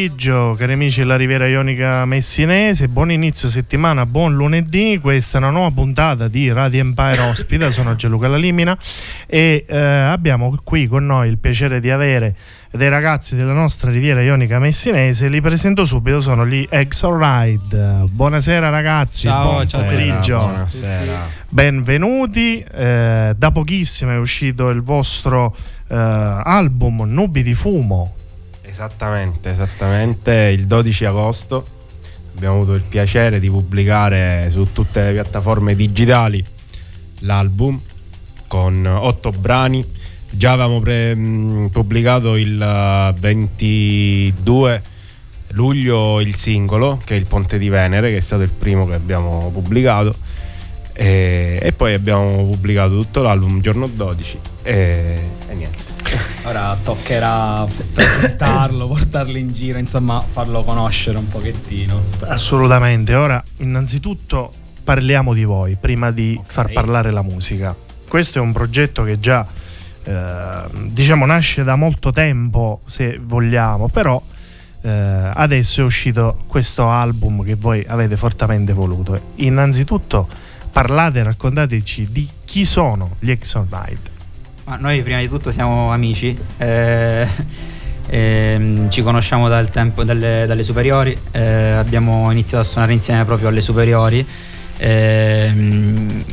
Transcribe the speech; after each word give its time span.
pomeriggio 0.00 0.54
cari 0.56 0.72
amici 0.72 1.00
della 1.00 1.16
Riviera 1.16 1.46
Ionica 1.46 2.06
Messinese, 2.06 2.88
buon 2.88 3.10
inizio 3.10 3.50
settimana, 3.50 4.06
buon 4.06 4.32
lunedì, 4.32 4.98
questa 4.98 5.36
è 5.36 5.40
una 5.42 5.50
nuova 5.50 5.70
puntata 5.72 6.26
di 6.26 6.50
Radio 6.50 6.80
Empire 6.80 7.20
Ospita, 7.20 7.68
sono 7.68 7.94
Gianluca 7.96 8.26
Lalimina 8.26 8.78
e 9.26 9.66
eh, 9.68 9.76
abbiamo 9.76 10.56
qui 10.64 10.86
con 10.86 11.04
noi 11.04 11.28
il 11.28 11.36
piacere 11.36 11.80
di 11.80 11.90
avere 11.90 12.34
dei 12.70 12.88
ragazzi 12.88 13.36
della 13.36 13.52
nostra 13.52 13.90
Riviera 13.90 14.22
Ionica 14.22 14.58
Messinese, 14.58 15.28
li 15.28 15.42
presento 15.42 15.84
subito, 15.84 16.22
sono 16.22 16.46
gli 16.46 16.66
Exo 16.70 17.18
Ride. 17.18 18.04
Buonasera 18.10 18.70
ragazzi, 18.70 19.28
buon 19.28 19.66
pomeriggio. 19.70 20.38
Buonasera. 20.38 21.28
Benvenuti, 21.46 22.60
eh, 22.72 23.34
da 23.36 23.50
pochissimo 23.50 24.12
è 24.12 24.18
uscito 24.18 24.70
il 24.70 24.80
vostro 24.80 25.54
eh, 25.88 25.94
album 25.94 27.02
Nubi 27.06 27.42
di 27.42 27.52
Fumo. 27.52 28.14
Esattamente, 28.80 29.50
esattamente. 29.50 30.32
Il 30.32 30.66
12 30.66 31.04
agosto 31.04 31.66
abbiamo 32.34 32.62
avuto 32.62 32.72
il 32.72 32.82
piacere 32.88 33.38
di 33.38 33.50
pubblicare 33.50 34.48
su 34.50 34.72
tutte 34.72 35.02
le 35.02 35.12
piattaforme 35.12 35.74
digitali 35.74 36.42
l'album 37.18 37.78
con 38.46 38.86
otto 38.86 39.32
brani. 39.32 39.86
Già 40.30 40.52
avevamo 40.52 40.80
pre- 40.80 41.14
pubblicato 41.70 42.36
il 42.36 42.58
eh, 42.58 43.14
22 43.20 44.82
luglio 45.48 46.18
il 46.20 46.36
singolo, 46.36 47.02
che 47.04 47.16
è 47.16 47.18
il 47.18 47.26
Ponte 47.26 47.58
di 47.58 47.68
Venere, 47.68 48.08
che 48.08 48.16
è 48.16 48.20
stato 48.20 48.40
il 48.44 48.48
primo 48.48 48.86
che 48.86 48.94
abbiamo 48.94 49.50
pubblicato. 49.52 50.16
E, 50.94 51.58
e 51.60 51.72
poi 51.72 51.92
abbiamo 51.92 52.46
pubblicato 52.46 52.96
tutto 52.96 53.20
l'album 53.20 53.60
giorno 53.60 53.86
12 53.88 54.38
e, 54.62 55.28
e 55.48 55.54
niente. 55.54 55.89
Ora 56.44 56.76
toccherà 56.82 57.66
presentarlo, 57.92 58.88
portarlo 58.88 59.36
in 59.36 59.52
giro, 59.52 59.78
insomma 59.78 60.20
farlo 60.20 60.64
conoscere 60.64 61.18
un 61.18 61.28
pochettino. 61.28 62.00
Assolutamente. 62.26 63.14
Ora, 63.14 63.42
innanzitutto 63.58 64.52
parliamo 64.82 65.34
di 65.34 65.44
voi 65.44 65.76
prima 65.78 66.10
di 66.10 66.36
Ok. 66.38 66.50
far 66.50 66.72
parlare 66.72 67.10
la 67.10 67.22
musica. 67.22 67.74
Questo 68.08 68.38
è 68.38 68.40
un 68.40 68.52
progetto 68.52 69.04
che 69.04 69.20
già 69.20 69.46
eh, 70.02 70.62
diciamo 70.86 71.26
nasce 71.26 71.62
da 71.62 71.76
molto 71.76 72.10
tempo, 72.10 72.80
se 72.86 73.20
vogliamo, 73.22 73.88
però 73.88 74.20
eh, 74.82 75.30
adesso 75.34 75.82
è 75.82 75.84
uscito 75.84 76.42
questo 76.46 76.88
album 76.88 77.44
che 77.44 77.54
voi 77.54 77.84
avete 77.86 78.16
fortemente 78.16 78.72
voluto. 78.72 79.20
Innanzitutto 79.36 80.26
parlate, 80.72 81.22
raccontateci 81.22 82.08
di 82.10 82.28
chi 82.44 82.64
sono 82.64 83.16
gli 83.18 83.30
Exxon 83.30 83.68
Ride. 83.70 84.09
Ma 84.70 84.76
noi 84.76 85.02
prima 85.02 85.18
di 85.18 85.26
tutto 85.26 85.50
siamo 85.50 85.90
amici, 85.90 86.38
eh, 86.58 87.26
ehm, 88.06 88.88
ci 88.88 89.02
conosciamo 89.02 89.48
dal 89.48 89.68
tempo 89.68 90.04
delle, 90.04 90.44
dalle 90.46 90.62
superiori, 90.62 91.18
eh, 91.32 91.70
abbiamo 91.72 92.30
iniziato 92.30 92.62
a 92.62 92.68
suonare 92.68 92.92
insieme 92.92 93.24
proprio 93.24 93.48
alle 93.48 93.62
superiori, 93.62 94.24
ehm, 94.80 96.24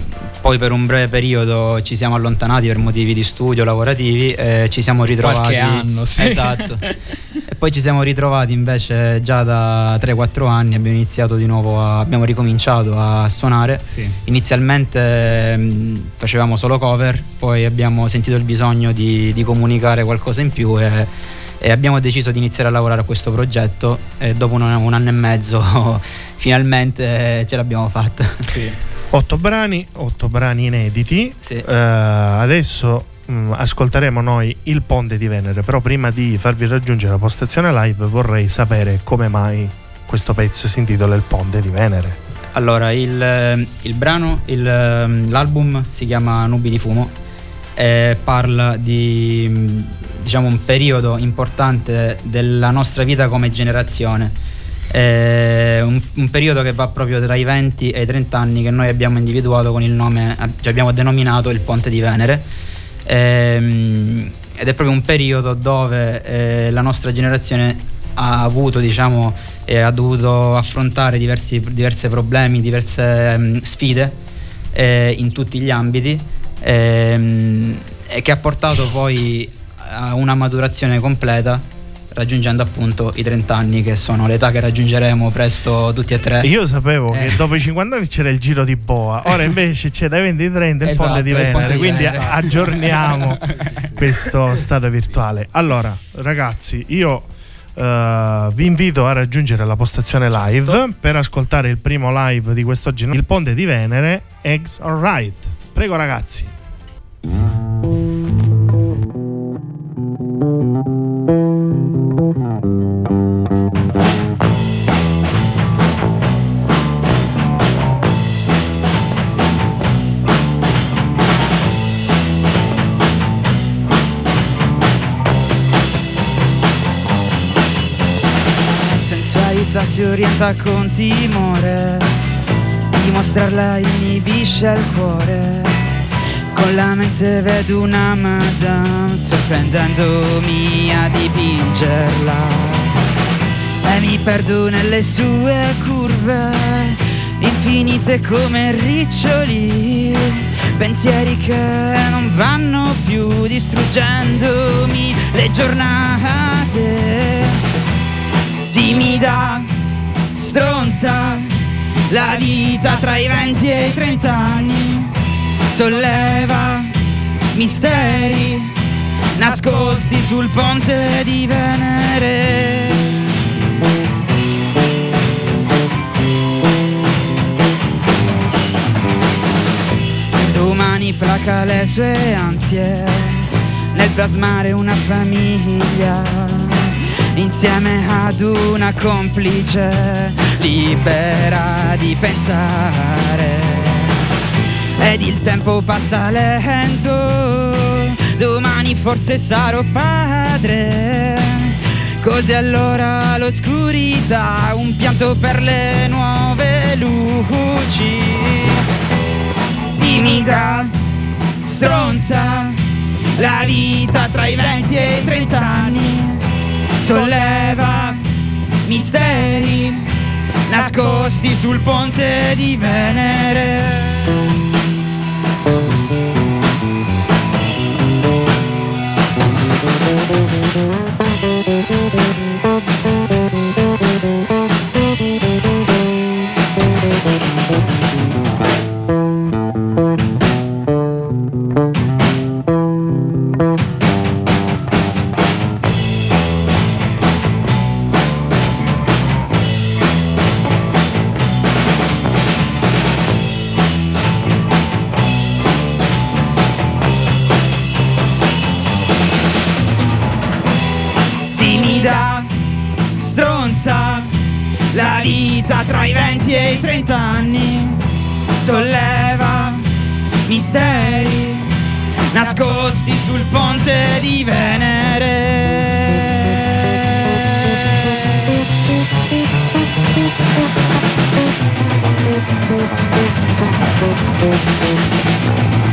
poi 0.41 0.57
per 0.57 0.71
un 0.71 0.85
breve 0.85 1.09
periodo 1.09 1.81
ci 1.81 1.97
siamo 1.97 2.15
allontanati 2.15 2.67
per 2.67 2.77
motivi 2.77 3.13
di 3.13 3.23
studio, 3.23 3.65
lavorativi, 3.65 4.31
e 4.31 4.67
ci 4.69 4.81
siamo 4.81 5.03
ritrovati... 5.03 5.39
Qualche 5.39 5.57
anno, 5.57 6.05
sì. 6.05 6.27
Esatto. 6.27 6.77
e 6.79 7.55
poi 7.57 7.69
ci 7.69 7.81
siamo 7.81 8.01
ritrovati 8.01 8.53
invece 8.53 9.21
già 9.21 9.43
da 9.43 9.97
3-4 9.97 10.47
anni, 10.47 10.75
abbiamo 10.75 10.95
iniziato 10.95 11.35
di 11.35 11.45
nuovo, 11.45 11.81
a, 11.81 11.99
abbiamo 11.99 12.23
ricominciato 12.23 12.97
a 12.97 13.27
suonare. 13.27 13.81
Sì. 13.83 14.09
Inizialmente 14.25 15.57
mh, 15.57 16.01
facevamo 16.15 16.55
solo 16.55 16.77
cover, 16.79 17.21
poi 17.37 17.65
abbiamo 17.65 18.07
sentito 18.07 18.37
il 18.37 18.43
bisogno 18.43 18.93
di, 18.93 19.33
di 19.33 19.43
comunicare 19.43 20.05
qualcosa 20.05 20.39
in 20.39 20.49
più 20.49 20.79
e, 20.79 21.07
e 21.59 21.71
abbiamo 21.71 21.99
deciso 21.99 22.31
di 22.31 22.37
iniziare 22.37 22.69
a 22.69 22.71
lavorare 22.71 23.01
a 23.01 23.03
questo 23.03 23.31
progetto 23.31 23.97
e 24.17 24.33
dopo 24.33 24.53
un, 24.53 24.61
un 24.61 24.93
anno 24.93 25.09
e 25.09 25.13
mezzo 25.13 25.59
finalmente 26.37 27.45
ce 27.47 27.55
l'abbiamo 27.55 27.89
fatta. 27.89 28.25
Sì. 28.39 28.71
Otto 29.09 29.37
brani, 29.37 29.85
otto 29.93 30.29
brani 30.29 30.65
inediti. 30.65 31.33
Sì. 31.39 31.55
Eh, 31.55 31.73
adesso 31.73 33.05
mh, 33.25 33.51
ascolteremo 33.55 34.21
noi 34.21 34.55
il 34.63 34.81
Ponte 34.81 35.17
di 35.17 35.27
Venere, 35.27 35.61
però 35.61 35.79
prima 35.81 36.11
di 36.11 36.37
farvi 36.37 36.65
raggiungere 36.67 37.11
la 37.13 37.17
postazione 37.17 37.71
live 37.73 38.05
vorrei 38.07 38.47
sapere 38.47 39.01
come 39.03 39.27
mai 39.27 39.67
questo 40.05 40.33
pezzo 40.33 40.67
si 40.67 40.79
intitola 40.79 41.15
Il 41.15 41.23
Ponte 41.27 41.59
di 41.61 41.69
Venere. 41.69 42.25
Allora, 42.53 42.91
il, 42.91 43.67
il 43.81 43.93
brano, 43.93 44.39
il- 44.45 44.63
l'album 45.29 45.83
si 45.89 46.05
chiama 46.05 46.45
Nubi 46.47 46.69
di 46.69 46.79
fumo 46.79 47.09
e 47.75 48.17
parla 48.23 48.75
di 48.77 49.47
mh, 49.49 49.87
diciamo 50.23 50.47
un 50.47 50.65
periodo 50.65 51.17
importante 51.17 52.17
della 52.23 52.71
nostra 52.71 53.03
vita 53.03 53.27
come 53.27 53.51
generazione. 53.51 54.31
È 54.89 55.79
un, 55.81 56.01
un 56.13 56.29
periodo 56.29 56.61
che 56.61 56.73
va 56.73 56.87
proprio 56.87 57.21
tra 57.21 57.35
i 57.35 57.43
20 57.43 57.89
e 57.89 58.01
i 58.01 58.05
30 58.05 58.37
anni 58.37 58.63
che 58.63 58.71
noi 58.71 58.87
abbiamo 58.87 59.17
individuato 59.17 59.71
con 59.71 59.83
il 59.83 59.91
nome, 59.91 60.35
cioè 60.61 60.71
abbiamo 60.71 60.91
denominato 60.91 61.49
il 61.49 61.59
Ponte 61.59 61.89
di 61.89 61.99
Venere. 61.99 62.43
Ehm, 63.05 64.31
ed 64.55 64.67
è 64.67 64.73
proprio 64.73 64.95
un 64.95 65.03
periodo 65.03 65.53
dove 65.53 66.23
eh, 66.23 66.71
la 66.71 66.81
nostra 66.81 67.11
generazione 67.11 67.95
ha 68.15 68.41
avuto, 68.41 68.79
diciamo, 68.79 69.33
e 69.63 69.79
ha 69.79 69.91
dovuto 69.91 70.55
affrontare 70.55 71.17
diversi, 71.19 71.59
problemi, 72.09 72.61
diverse 72.61 73.31
ehm, 73.33 73.61
sfide 73.61 74.11
eh, 74.71 75.13
in 75.17 75.31
tutti 75.31 75.59
gli 75.59 75.69
ambiti 75.69 76.19
ehm, 76.59 77.77
e 78.07 78.21
che 78.21 78.31
ha 78.31 78.37
portato 78.37 78.89
poi 78.89 79.49
a 79.89 80.15
una 80.15 80.35
maturazione 80.35 80.99
completa 80.99 81.59
raggiungendo 82.17 82.63
appunto 82.63 83.13
i 83.15 83.23
30 83.23 83.55
anni 83.55 83.83
che 83.83 83.95
sono 83.95 84.25
l'età 84.25 84.49
che 84.49 84.59
raggiungeremo 84.59 85.29
presto 85.29 85.91
tutti 85.93 86.15
e 86.15 86.19
tre. 86.19 86.41
Io 86.41 86.65
sapevo 86.65 87.13
eh. 87.13 87.27
che 87.27 87.35
dopo 87.35 87.53
i 87.55 87.59
50 87.59 87.95
anni 87.95 88.07
c'era 88.07 88.29
il 88.29 88.39
giro 88.39 88.63
di 88.63 88.75
boa, 88.75 89.21
ora 89.25 89.43
invece 89.45 89.91
c'è 89.91 90.07
dai 90.07 90.21
20 90.21 90.43
ai 90.43 90.51
30 90.51 90.83
il 90.83 90.89
esatto, 90.89 91.07
ponte 91.07 91.23
di 91.23 91.31
Venere, 91.31 91.77
quindi 91.77 92.05
esatto. 92.05 92.25
aggiorniamo 92.31 93.37
questo 93.93 94.55
stato 94.55 94.89
virtuale. 94.89 95.47
Allora 95.51 95.95
ragazzi, 96.13 96.83
io... 96.87 97.35
Uh, 97.77 98.51
vi 98.53 98.65
invito 98.65 99.05
a 99.05 99.11
raggiungere 99.13 99.63
la 99.63 99.75
postazione 99.75 100.31
certo. 100.31 100.45
live 100.47 100.65
certo. 100.65 100.95
per 100.99 101.15
ascoltare 101.15 101.69
il 101.69 101.77
primo 101.77 102.09
live 102.11 102.55
di 102.55 102.63
quest'oggi, 102.63 103.05
il 103.05 103.23
ponte 103.23 103.53
di 103.53 103.65
Venere, 103.65 104.23
Eggs 104.41 104.79
on 104.81 104.99
Ride. 104.99 105.33
Prego 105.73 105.95
ragazzi. 105.95 106.43
Mm 107.27 107.77
si 129.97 130.03
orienta 130.03 130.53
con 130.53 130.91
timore, 130.93 131.97
dimostrarla 133.03 133.77
inibisce 133.79 134.75
il 134.77 134.85
cuore. 134.95 135.76
Con 136.59 136.73
la 136.73 136.95
mente 136.95 137.41
vedo 137.41 137.81
una 137.81 138.15
madame, 138.15 139.15
sorprendendomi 139.15 140.91
a 140.91 141.07
dipingerla. 141.07 142.47
E 143.83 143.99
mi 143.99 144.17
perdo 144.17 144.67
nelle 144.67 145.03
sue 145.03 145.75
curve, 145.85 146.49
infinite 147.39 148.19
come 148.21 148.71
riccioli, 148.71 150.17
pensieri 150.79 151.37
che 151.37 152.07
non 152.09 152.31
vanno 152.35 152.95
più 153.05 153.45
distruggendomi 153.45 155.15
le 155.33 155.51
giornate. 155.51 157.45
Timida, 158.71 159.63
stronza, 160.33 161.37
la 162.09 162.35
vita 162.35 162.97
tra 162.99 163.15
i 163.17 163.27
20 163.27 163.69
e 163.69 163.87
i 163.89 163.93
30 163.93 164.33
anni 164.35 164.96
solleva 165.77 166.83
misteri 167.53 168.59
nascosti 169.37 170.19
sul 170.25 170.49
ponte 170.49 171.21
di 171.23 171.45
Venere. 171.45 172.89
Domani 180.53 181.13
placa 181.13 181.63
le 181.63 181.85
sue 181.85 182.33
ansie 182.33 183.05
nel 183.93 184.09
plasmare 184.15 184.71
una 184.71 184.95
famiglia 184.95 186.23
insieme 187.35 188.03
ad 188.09 188.39
una 188.41 188.91
complice 188.93 190.33
libera 190.57 191.95
di 191.99 192.17
pensare. 192.19 193.86
Ed 194.99 195.21
il 195.21 195.41
tempo 195.43 195.81
passa 195.81 196.31
lento, 196.31 198.15
domani 198.37 198.95
forse 198.95 199.37
sarò 199.37 199.83
padre. 199.91 201.35
Così 202.21 202.53
allora 202.53 203.37
l'oscurità, 203.37 204.73
un 204.75 204.95
pianto 204.95 205.35
per 205.35 205.61
le 205.61 206.07
nuove 206.07 206.95
luci 206.95 208.19
timida, 209.97 210.89
stronza, 211.61 212.73
la 213.37 213.63
vita 213.65 214.27
tra 214.31 214.47
i 214.47 214.55
20 214.55 214.95
e 214.95 215.19
i 215.19 215.23
30 215.23 215.59
anni 215.59 216.37
solleva 217.03 218.15
misteri 218.87 220.05
nascosti 220.69 221.55
sul 221.55 221.79
ponte 221.79 222.53
di 222.55 222.75
Venere. 222.75 224.86
Timida, 231.67 232.46
nascosti 272.37 273.17
sul 273.25 273.43
ponte 273.49 274.19
di 274.21 274.43
Venere. 274.43 275.55
I 285.79 285.86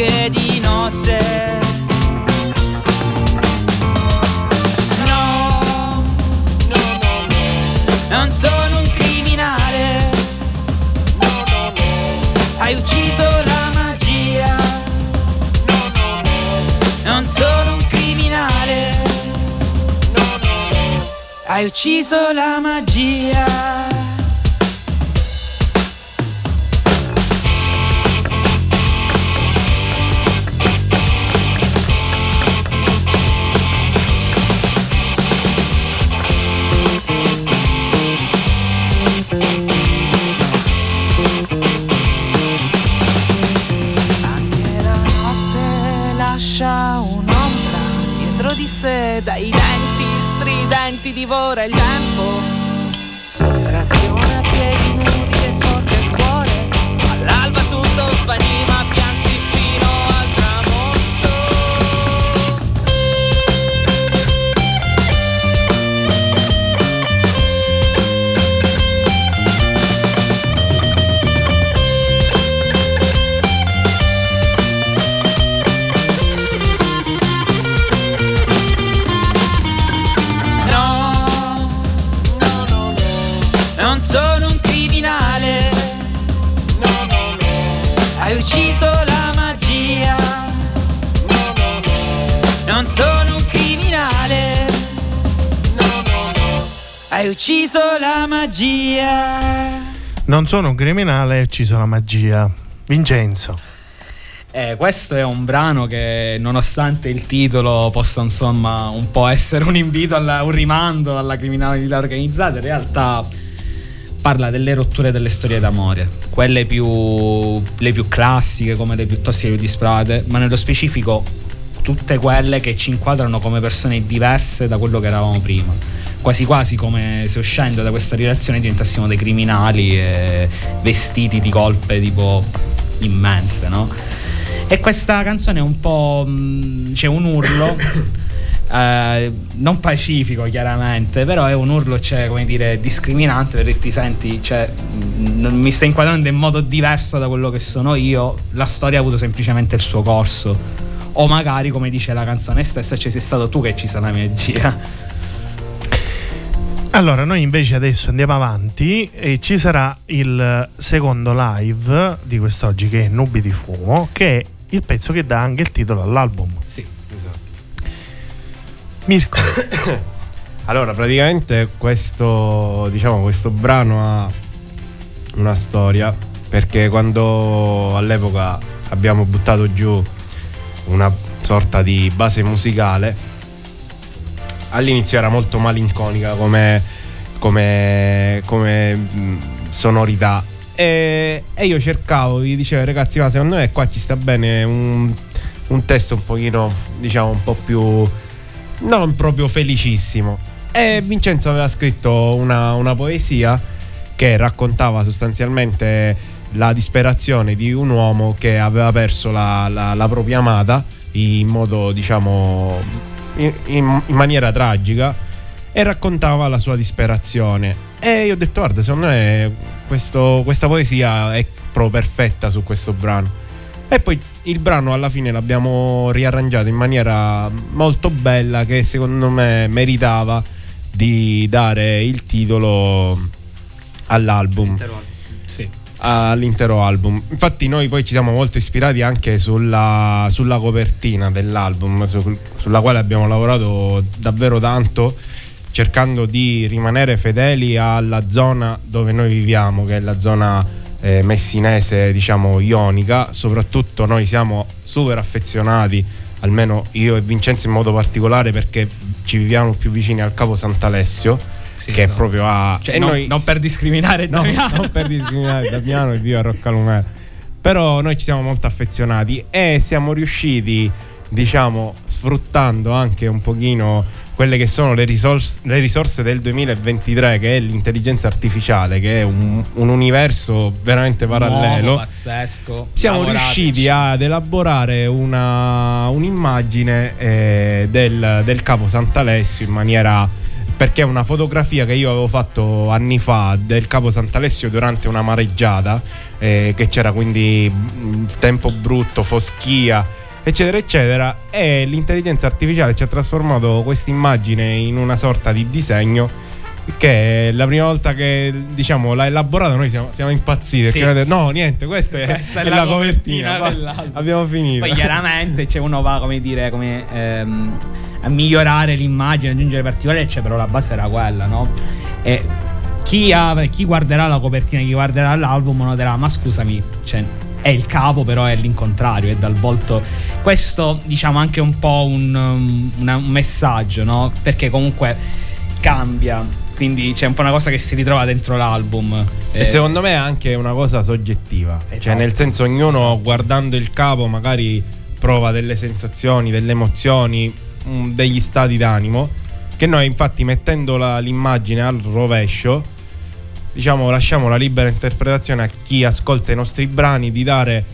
anche 0.00 0.30
di 0.30 0.60
notte. 0.60 1.18
No, 5.04 6.04
non 8.08 8.32
sono 8.32 8.78
un 8.78 8.90
criminale. 8.92 10.10
Hai 12.58 12.74
ucciso 12.74 13.24
la 13.44 13.70
magia. 13.74 14.56
Non 17.02 17.26
sono 17.26 17.74
un 17.74 17.86
criminale. 17.88 18.96
Hai 21.46 21.64
ucciso 21.64 22.32
la 22.32 22.60
magia. 22.60 23.77
dai 49.28 49.50
denti 49.50 50.06
stridenti 50.38 51.12
divora 51.12 51.62
il 51.64 51.74
tempo. 51.74 52.40
Sottrazione 53.22 54.36
a 54.36 54.40
piedi 54.40 54.94
nudi 54.94 55.44
e 55.44 55.52
sporca 55.52 55.98
il 55.98 56.08
cuore. 56.16 56.50
All'alba 57.12 57.60
tutto 57.64 58.14
svanito 58.22 58.57
ucciso 97.48 97.78
la 97.98 98.26
magia. 98.26 99.80
Non 100.26 100.46
sono 100.46 100.68
un 100.68 100.74
criminale, 100.74 101.38
ho 101.38 101.42
ucciso 101.44 101.78
la 101.78 101.86
magia. 101.86 102.50
Vincenzo. 102.86 103.58
Eh, 104.50 104.74
questo 104.76 105.16
è 105.16 105.24
un 105.24 105.46
brano 105.46 105.86
che, 105.86 106.36
nonostante 106.38 107.08
il 107.08 107.24
titolo 107.24 107.88
possa 107.90 108.20
insomma 108.20 108.88
un 108.88 109.10
po' 109.10 109.28
essere 109.28 109.64
un 109.64 109.76
invito, 109.76 110.14
alla- 110.14 110.42
un 110.42 110.50
rimando 110.50 111.16
alla 111.16 111.38
criminalità 111.38 111.96
organizzata, 111.96 112.56
in 112.56 112.64
realtà 112.64 113.26
parla 114.20 114.50
delle 114.50 114.74
rotture 114.74 115.10
delle 115.10 115.30
storie 115.30 115.58
d'amore, 115.58 116.06
quelle 116.28 116.66
più, 116.66 117.62
le 117.78 117.92
più 117.92 118.08
classiche, 118.08 118.76
come 118.76 118.94
le 118.94 119.06
più 119.06 119.22
tossiche 119.22 119.52
più 119.52 119.60
disperate, 119.60 120.22
ma 120.26 120.38
nello 120.38 120.56
specifico 120.56 121.24
tutte 121.80 122.18
quelle 122.18 122.60
che 122.60 122.76
ci 122.76 122.90
inquadrano 122.90 123.38
come 123.38 123.58
persone 123.60 124.04
diverse 124.04 124.68
da 124.68 124.76
quello 124.76 125.00
che 125.00 125.06
eravamo 125.06 125.40
prima. 125.40 126.07
Quasi 126.20 126.44
quasi 126.44 126.76
come 126.76 127.24
se 127.26 127.38
uscendo 127.38 127.82
da 127.82 127.90
questa 127.90 128.16
relazione 128.16 128.60
diventassimo 128.60 129.06
dei 129.06 129.16
criminali 129.16 129.98
e 129.98 130.48
vestiti 130.82 131.40
di 131.40 131.50
colpe 131.50 132.00
tipo 132.00 132.44
immense, 132.98 133.68
no? 133.68 133.88
E 134.66 134.80
questa 134.80 135.22
canzone 135.22 135.60
è 135.60 135.62
un 135.62 135.80
po'. 135.80 136.24
mh, 136.26 136.92
c'è 136.92 137.06
un 137.06 137.24
urlo. 137.24 137.76
eh, 138.70 139.32
non 139.56 139.80
pacifico 139.80 140.42
chiaramente, 140.42 141.24
però 141.24 141.46
è 141.46 141.54
un 141.54 141.70
urlo, 141.70 141.98
cioè, 142.00 142.28
come 142.28 142.44
dire, 142.44 142.78
discriminante 142.78 143.62
perché 143.62 143.78
ti 143.78 143.90
senti, 143.90 144.42
cioè, 144.42 144.68
mh, 144.68 145.40
non 145.40 145.54
mi 145.58 145.70
stai 145.70 145.88
inquadrando 145.88 146.28
in 146.28 146.34
modo 146.34 146.60
diverso 146.60 147.18
da 147.18 147.28
quello 147.28 147.50
che 147.50 147.60
sono 147.60 147.94
io, 147.94 148.36
la 148.52 148.66
storia 148.66 148.98
ha 148.98 149.00
avuto 149.00 149.16
semplicemente 149.16 149.76
il 149.76 149.80
suo 149.80 150.02
corso. 150.02 150.86
O 151.12 151.26
magari, 151.26 151.70
come 151.70 151.88
dice 151.88 152.12
la 152.12 152.24
canzone 152.24 152.62
stessa, 152.62 152.96
ci 152.96 153.10
sei 153.10 153.20
stato 153.20 153.48
tu 153.48 153.62
che 153.62 153.74
ci 153.74 153.88
la 153.92 154.00
magia. 154.12 155.06
Allora, 156.90 157.24
noi 157.24 157.42
invece 157.42 157.74
adesso 157.74 158.10
andiamo 158.10 158.34
avanti 158.34 159.10
e 159.12 159.38
ci 159.40 159.56
sarà 159.58 159.96
il 160.06 160.68
secondo 160.76 161.32
live 161.34 162.18
di 162.24 162.38
quest'oggi 162.38 162.88
che 162.88 163.04
è 163.04 163.08
Nubi 163.08 163.40
di 163.40 163.50
Fumo, 163.50 164.08
che 164.12 164.38
è 164.38 164.44
il 164.70 164.82
pezzo 164.82 165.12
che 165.12 165.24
dà 165.24 165.40
anche 165.40 165.62
il 165.62 165.70
titolo 165.70 166.02
all'album. 166.02 166.50
Sì. 166.66 166.84
Mirko, 169.04 169.38
Allora, 170.68 170.92
praticamente 170.92 171.70
questo, 171.78 172.88
diciamo, 172.90 173.22
questo 173.22 173.48
brano 173.48 174.04
ha 174.04 174.30
una 175.36 175.54
storia 175.54 176.14
perché 176.46 176.90
quando 176.90 177.96
all'epoca 177.96 178.58
abbiamo 178.90 179.24
buttato 179.24 179.72
giù 179.72 180.02
una 180.86 181.10
sorta 181.40 181.80
di 181.80 182.12
base 182.14 182.42
musicale, 182.42 183.16
all'inizio 184.70 185.18
era 185.18 185.28
molto 185.28 185.58
malinconica 185.58 186.34
come, 186.34 186.82
come, 187.38 188.42
come, 188.44 188.94
mh, 188.94 189.38
sonorità 189.70 190.44
e, 190.74 191.42
e 191.54 191.66
io 191.66 191.80
cercavo, 191.80 192.42
gli 192.42 192.56
dicevo 192.56 192.84
ragazzi 192.84 193.18
ma 193.18 193.28
secondo 193.30 193.56
me 193.56 193.70
qua 193.72 193.88
ci 193.88 193.98
sta 193.98 194.14
bene 194.16 194.62
un, 194.62 195.12
un 195.68 195.84
testo 195.84 196.14
un 196.14 196.22
pochino, 196.22 196.72
diciamo, 196.98 197.30
un 197.30 197.42
po' 197.42 197.54
più 197.54 198.08
non 198.80 199.16
proprio 199.16 199.48
felicissimo. 199.48 200.38
E 200.70 201.02
Vincenzo 201.04 201.50
aveva 201.50 201.68
scritto 201.68 202.36
una, 202.36 202.74
una 202.74 202.94
poesia 202.94 203.60
che 204.14 204.36
raccontava 204.36 205.02
sostanzialmente 205.02 206.16
la 206.52 206.72
disperazione 206.72 207.56
di 207.56 207.72
un 207.72 207.90
uomo 207.90 208.36
che 208.38 208.58
aveva 208.58 208.92
perso 208.92 209.30
la, 209.30 209.68
la- 209.68 209.94
la 209.94 210.08
propria 210.08 210.38
amata 210.38 210.84
in 211.12 211.48
modo, 211.48 211.90
diciamo, 211.90 212.78
in, 213.38 213.52
in- 213.66 214.02
in 214.06 214.14
maniera 214.14 214.52
tragica 214.52 215.14
e 215.72 215.82
raccontava 215.82 216.46
la 216.48 216.58
sua 216.58 216.76
disperazione. 216.76 217.86
E 218.00 218.26
io 218.26 218.34
ho 218.34 218.36
detto, 218.36 218.60
guarda, 218.60 218.82
secondo 218.82 219.06
me 219.08 219.52
questo- 219.86 220.42
questa 220.44 220.66
poesia 220.68 221.34
è 221.34 221.44
proprio 221.72 222.00
perfetta 222.00 222.50
su 222.50 222.62
questo 222.62 222.92
brano. 222.92 223.46
E 223.88 224.00
poi 224.00 224.20
il 224.42 224.58
brano 224.58 224.92
alla 224.92 225.08
fine 225.08 225.30
l'abbiamo 225.32 226.10
riarrangiato 226.10 226.68
in 226.68 226.74
maniera 226.74 227.50
molto 227.70 228.10
bella 228.10 228.64
che 228.66 228.82
secondo 228.82 229.30
me 229.30 229.66
meritava 229.66 230.42
di 230.90 231.46
dare 231.48 232.02
il 232.04 232.24
titolo 232.26 233.18
all'album, 234.06 234.76
Sì. 235.46 235.68
All'intero 235.98 236.82
album. 236.82 237.20
Infatti 237.28 237.68
noi 237.68 237.88
poi 237.88 238.04
ci 238.04 238.12
siamo 238.12 238.32
molto 238.32 238.58
ispirati 238.58 239.02
anche 239.02 239.38
sulla, 239.38 240.26
sulla 240.30 240.58
copertina 240.58 241.30
dell'album, 241.30 242.04
su- 242.04 242.36
sulla 242.56 242.80
quale 242.80 242.98
abbiamo 242.98 243.26
lavorato 243.26 244.04
davvero 244.16 244.58
tanto 244.58 245.16
cercando 245.70 246.26
di 246.26 246.66
rimanere 246.66 247.16
fedeli 247.16 247.76
alla 247.76 248.28
zona 248.28 248.78
dove 248.82 249.12
noi 249.12 249.28
viviamo, 249.28 249.84
che 249.84 249.98
è 249.98 250.00
la 250.00 250.18
zona 250.18 250.64
eh, 251.00 251.22
messinese, 251.22 252.12
diciamo, 252.12 252.58
ionica. 252.60 253.32
Soprattutto 253.32 254.06
noi 254.06 254.26
siamo 254.26 254.66
super 254.82 255.18
affezionati, 255.18 256.04
almeno 256.40 256.86
io 256.92 257.16
e 257.16 257.20
Vincenzo 257.20 257.68
in 257.68 257.74
modo 257.74 257.92
particolare, 257.92 258.50
perché 258.50 258.88
ci 259.24 259.38
viviamo 259.38 259.72
più 259.74 259.90
vicini 259.90 260.20
al 260.20 260.34
Capo 260.34 260.56
Sant'Alessio, 260.56 261.38
Sì, 261.78 261.92
che 261.92 262.00
è 262.00 262.04
esatto. 262.04 262.18
proprio 262.18 262.44
a... 262.46 262.78
Cioè, 262.82 262.98
non, 262.98 263.10
noi- 263.10 263.26
non 263.26 263.42
per 263.42 263.58
discriminare 263.58 264.26
No, 264.26 264.42
Damiano. 264.42 264.76
non 264.76 264.90
per 264.90 265.06
discriminare 265.06 265.70
Damiano 265.70 266.12
e 266.12 266.18
viva 266.18 266.42
Roccalumera. 266.42 267.04
Però 267.60 268.00
noi 268.00 268.16
ci 268.16 268.24
siamo 268.24 268.42
molto 268.42 268.66
affezionati 268.66 269.44
e 269.50 269.80
siamo 269.82 270.12
riusciti, 270.12 270.90
diciamo, 271.28 271.94
sfruttando 272.04 272.92
anche 272.92 273.26
un 273.26 273.40
pochino 273.40 274.04
quelle 274.34 274.56
che 274.56 274.68
sono 274.68 274.94
le 274.94 275.02
risorse, 275.04 275.58
le 275.64 275.80
risorse 275.80 276.22
del 276.22 276.38
2023, 276.40 277.40
che 277.40 277.56
è 277.56 277.60
l'intelligenza 277.60 278.28
artificiale, 278.28 279.00
che 279.00 279.20
è 279.20 279.22
un, 279.24 279.64
un 279.74 279.88
universo 279.88 280.72
veramente 280.80 281.26
parallelo. 281.26 281.82
Nuovo, 281.86 281.96
pazzesco. 281.98 282.88
Siamo 282.94 283.18
Lavorateci. 283.18 283.60
riusciti 283.62 283.88
ad 283.88 284.22
elaborare 284.22 285.06
una, 285.06 286.08
un'immagine 286.08 287.18
eh, 287.18 287.88
del, 287.90 288.42
del 288.44 288.62
capo 288.62 288.86
Sant'Alessio 288.86 289.66
in 289.66 289.72
maniera 289.72 290.46
perché 290.78 291.02
una 291.02 291.24
fotografia 291.24 291.84
che 291.84 291.94
io 291.94 292.08
avevo 292.08 292.28
fatto 292.28 292.88
anni 292.90 293.18
fa 293.18 293.58
del 293.60 293.88
capo 293.88 294.10
Sant'Alessio 294.10 294.70
durante 294.70 295.08
una 295.08 295.22
mareggiata 295.22 296.00
eh, 296.38 296.72
che 296.76 296.86
c'era 296.86 297.10
quindi 297.10 297.68
mm, 297.68 298.26
tempo 298.38 298.70
brutto, 298.70 299.24
foschia 299.24 300.06
eccetera 300.40 300.78
eccetera 300.78 301.38
e 301.50 301.84
l'intelligenza 301.84 302.46
artificiale 302.46 302.94
ci 302.94 303.02
ha 303.02 303.08
trasformato 303.08 303.82
questa 303.82 304.10
immagine 304.10 304.76
in 304.76 304.96
una 304.96 305.16
sorta 305.16 305.50
di 305.50 305.66
disegno 305.68 306.30
che 306.96 307.50
la 307.52 307.66
prima 307.66 307.84
volta 307.84 308.14
che 308.14 308.52
diciamo 308.74 309.12
l'ha 309.14 309.26
elaborato 309.26 309.76
noi 309.76 309.90
siamo, 309.90 310.08
siamo 310.10 310.30
impazziti 310.30 310.90
Sì. 310.90 311.00
detto, 311.00 311.28
no 311.34 311.50
niente 311.50 311.86
questa 311.86 312.18
è, 312.18 312.26
Questa 312.26 312.60
è 312.62 312.64
è 312.64 312.68
la 312.68 312.76
la 312.76 312.86
copertina 312.86 313.58
copertina, 313.58 314.04
abbiamo 314.14 314.46
finito 314.46 314.86
Poi 314.86 314.94
chiaramente 314.94 315.68
cioè, 315.68 315.80
uno 315.82 316.00
va 316.02 316.18
come 316.18 316.40
dire 316.40 316.70
come 316.70 317.04
ehm, 317.12 317.78
a 318.22 318.28
migliorare 318.28 318.94
l'immagine, 318.96 319.52
aggiungere 319.52 319.82
particolari, 319.82 320.28
cioè, 320.28 320.42
però 320.42 320.56
la 320.56 320.66
base 320.66 320.92
era 320.94 321.06
quella, 321.06 321.46
no? 321.46 321.68
E 322.22 322.42
chi, 323.04 323.32
ha- 323.32 323.54
chi 323.70 323.84
guarderà 323.84 324.26
la 324.26 324.40
copertina, 324.40 324.82
chi 324.82 324.92
guarderà 324.92 325.36
l'album 325.36 325.82
noterà, 325.82 326.16
ma 326.16 326.28
scusami, 326.28 326.82
cioè, 327.04 327.24
è 327.62 327.68
il 327.68 327.86
capo, 327.86 328.24
però 328.24 328.44
è 328.46 328.56
l'incontrario, 328.56 329.30
è 329.30 329.36
dal 329.36 329.54
volto. 329.54 330.02
Questo 330.42 331.00
diciamo 331.04 331.38
anche 331.38 331.60
un 331.60 331.78
po' 331.78 332.06
un, 332.06 332.34
um, 332.34 332.90
una- 332.98 333.16
un 333.16 333.28
messaggio, 333.28 334.02
no? 334.02 334.32
Perché 334.42 334.68
comunque 334.68 335.16
cambia. 335.80 336.44
Quindi 336.78 337.12
c'è 337.12 337.26
un 337.26 337.34
po' 337.34 337.40
una 337.40 337.50
cosa 337.50 337.70
che 337.70 337.78
si 337.78 337.96
ritrova 337.96 338.24
dentro 338.24 338.56
l'album. 338.56 339.26
E 339.50 339.60
Eh, 339.62 339.64
secondo 339.64 340.00
me 340.00 340.10
è 340.10 340.14
anche 340.14 340.54
una 340.54 340.70
cosa 340.72 341.02
soggettiva. 341.02 341.80
Esatto. 341.88 342.00
Cioè, 342.00 342.14
nel 342.14 342.36
senso, 342.36 342.62
ognuno 342.62 343.18
guardando 343.20 343.74
il 343.74 343.90
capo 343.90 344.28
magari 344.28 344.80
prova 345.18 345.50
delle 345.50 345.74
sensazioni, 345.74 346.52
delle 346.52 346.70
emozioni, 346.70 347.52
mm, 347.88 348.10
degli 348.12 348.38
stati 348.38 348.76
d'animo. 348.76 349.28
che 349.76 349.86
noi 349.86 350.06
infatti 350.06 350.42
mettendo 350.42 350.96
la- 350.96 351.20
l'immagine 351.20 351.82
al 351.82 352.00
rovescio, 352.02 352.82
diciamo 353.72 354.10
lasciamo 354.10 354.48
la 354.48 354.56
libera 354.56 354.88
interpretazione 354.88 355.62
a 355.62 355.70
chi 355.84 356.02
ascolta 356.02 356.50
i 356.50 356.56
nostri 356.56 356.88
brani 356.88 357.30
di 357.30 357.44
dare, 357.44 357.84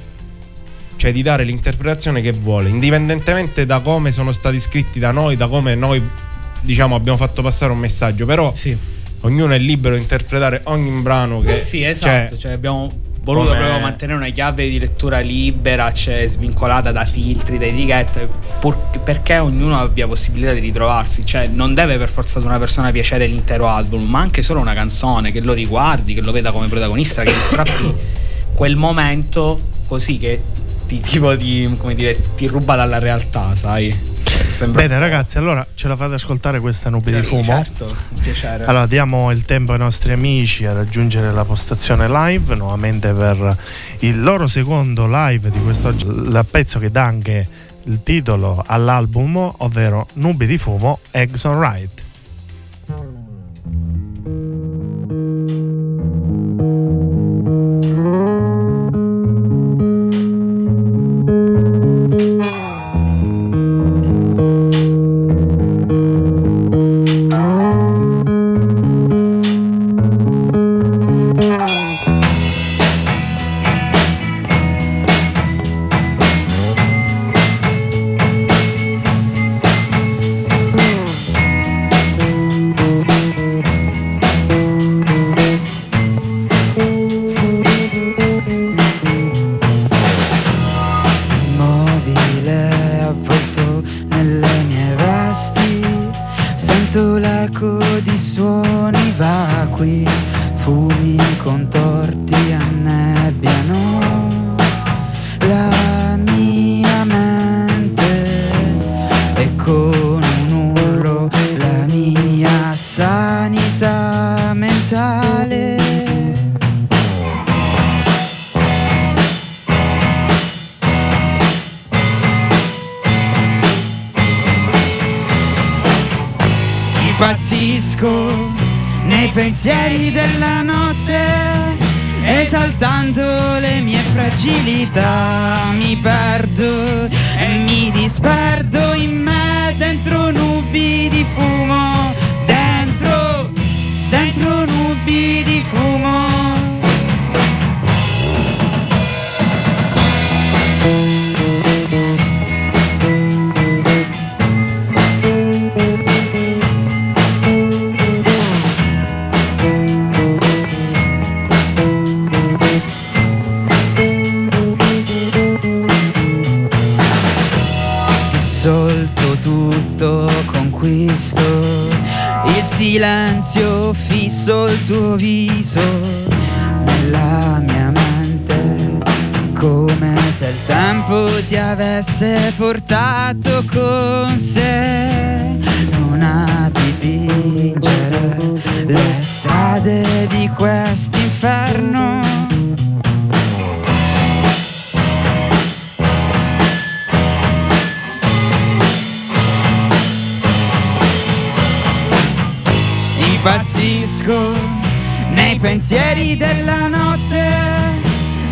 cioè 0.96 1.12
di 1.12 1.20
dare 1.20 1.44
l'interpretazione 1.44 2.22
che 2.22 2.32
vuole, 2.32 2.70
indipendentemente 2.70 3.66
da 3.66 3.80
come 3.80 4.12
sono 4.12 4.32
stati 4.32 4.58
scritti 4.58 4.98
da 4.98 5.10
noi, 5.10 5.36
da 5.36 5.46
come 5.46 5.74
noi 5.74 6.02
diciamo 6.64 6.94
abbiamo 6.94 7.18
fatto 7.18 7.42
passare 7.42 7.72
un 7.72 7.78
messaggio, 7.78 8.26
però 8.26 8.52
Sì, 8.54 8.76
ognuno 9.20 9.52
è 9.52 9.58
libero 9.58 9.94
di 9.94 10.00
interpretare 10.00 10.62
ogni 10.64 10.90
brano 11.00 11.40
che... 11.40 11.64
sì 11.64 11.82
esatto. 11.84 12.30
cioè, 12.30 12.38
Cioè, 12.38 12.52
abbiamo 12.52 12.90
voluto 13.24 13.48
come- 13.48 13.58
proprio 13.58 13.80
mantenere 13.80 14.18
una 14.18 14.28
chiave 14.28 14.68
di 14.68 14.78
lettura 14.78 15.18
libera, 15.20 15.92
cioè 15.92 16.26
svincolata 16.28 16.92
da 16.92 17.04
filtri, 17.06 17.56
da 17.58 17.64
etichette, 17.64 18.28
pur- 18.60 18.98
perché 18.98 19.38
ognuno 19.38 19.78
abbia 19.78 20.06
possibilità 20.06 20.52
di 20.52 20.60
ritrovarsi. 20.60 21.24
Cioè, 21.24 21.46
non 21.48 21.72
deve 21.74 21.96
per 21.96 22.10
forza 22.10 22.38
ad 22.38 22.44
una 22.44 22.58
persona 22.58 22.90
piacere 22.90 23.26
l'intero 23.26 23.66
album, 23.68 24.02
ma 24.08 24.20
anche 24.20 24.42
solo 24.42 24.60
una 24.60 24.74
canzone, 24.74 25.32
che 25.32 25.40
lo 25.40 25.54
riguardi, 25.54 26.12
che 26.12 26.20
lo 26.20 26.32
veda 26.32 26.52
come 26.52 26.68
protagonista, 26.68 27.22
che 27.22 27.30
strappi 27.32 27.94
quel 28.54 28.76
momento 28.76 29.58
così 29.86 30.18
che 30.18 30.42
ti, 30.86 31.00
tipo, 31.00 31.34
ti, 31.34 31.74
come 31.78 31.94
dire, 31.94 32.18
ti 32.36 32.46
ruba 32.46 32.76
dalla 32.76 32.98
realtà, 32.98 33.54
sai? 33.54 34.12
Sembra 34.54 34.82
Bene 34.82 35.00
ragazzi, 35.00 35.36
allora 35.36 35.66
ce 35.74 35.88
la 35.88 35.96
fate 35.96 36.14
ascoltare 36.14 36.60
questa 36.60 36.88
nubi 36.88 37.10
di 37.10 37.18
Sì, 37.18 37.26
fumo? 37.26 37.42
Certo, 37.42 37.86
un 37.86 38.20
piacere. 38.20 38.64
Allora 38.64 38.86
diamo 38.86 39.32
il 39.32 39.44
tempo 39.44 39.72
ai 39.72 39.78
nostri 39.78 40.12
amici 40.12 40.64
a 40.64 40.72
raggiungere 40.72 41.32
la 41.32 41.44
postazione 41.44 42.08
live 42.08 42.54
nuovamente 42.54 43.12
per 43.12 43.56
il 44.00 44.22
loro 44.22 44.46
secondo 44.46 45.06
live 45.08 45.50
di 45.50 45.60
quest'oggi, 45.60 46.06
il 46.06 46.46
pezzo 46.48 46.78
che 46.78 46.90
dà 46.90 47.02
anche 47.02 47.48
il 47.82 48.02
titolo 48.04 48.62
all'album, 48.64 49.54
ovvero 49.58 50.06
Nubi 50.14 50.46
di 50.46 50.56
fumo, 50.56 51.00
Eggs 51.10 51.42
on 51.44 51.60
mentale 114.94 115.76
Impazzisco 127.08 128.52
nei 129.06 129.28
pensieri 129.28 130.10
della 130.10 130.62
notte, 130.62 131.22
esaltando 132.22 133.58
le 133.60 133.80
mie 133.80 134.02
fragilità. 134.12 135.70
Mi 135.76 135.96
perdo 135.96 137.06
e 137.06 137.58
mi 137.64 137.90
disperdo 137.92 138.94
in 138.94 139.22
me 139.22 139.74
dentro 139.76 140.30
nubi 140.30 141.08
di 141.08 141.24
fumo, 141.34 142.12
dentro, 142.46 143.03
nubi 145.04 145.44
di 145.44 145.62
fumo. 145.64 146.23
Fisso 174.44 174.66
il 174.66 174.84
tuo 174.84 175.16
viso 175.16 175.80
nella 176.84 177.62
mia 177.66 177.90
mente 177.90 178.98
come 179.58 180.14
se 180.34 180.48
il 180.48 180.66
tempo 180.66 181.42
ti 181.46 181.56
avesse 181.56 182.52
portato 182.54 183.64
con 183.72 184.38
sé. 184.38 185.56
Non 185.90 186.20
a 186.20 186.70
dipingere 186.70 188.36
le 188.84 189.18
strade 189.22 190.26
di 190.28 190.50
quest'inferno. 190.54 192.20
Nei 203.18 203.38
pensieri 205.74 206.36
della 206.36 206.86
notte, 206.86 207.50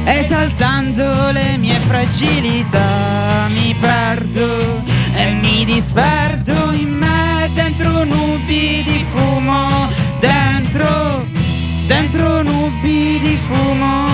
esaltando 0.03 1.31
le 1.31 1.57
mie 1.57 1.79
fragilità. 1.87 3.47
Mi 3.47 3.77
perdo 3.79 4.83
e 5.15 5.31
mi 5.31 5.65
disperdo 5.65 6.73
in 6.73 6.91
me 6.91 7.49
dentro 7.55 8.03
nubi 8.03 8.83
di 8.83 9.07
fumo, 9.13 9.89
dentro, 10.19 11.25
dentro 11.87 12.43
nubi 12.43 13.21
di 13.21 13.39
fumo. 13.47 14.12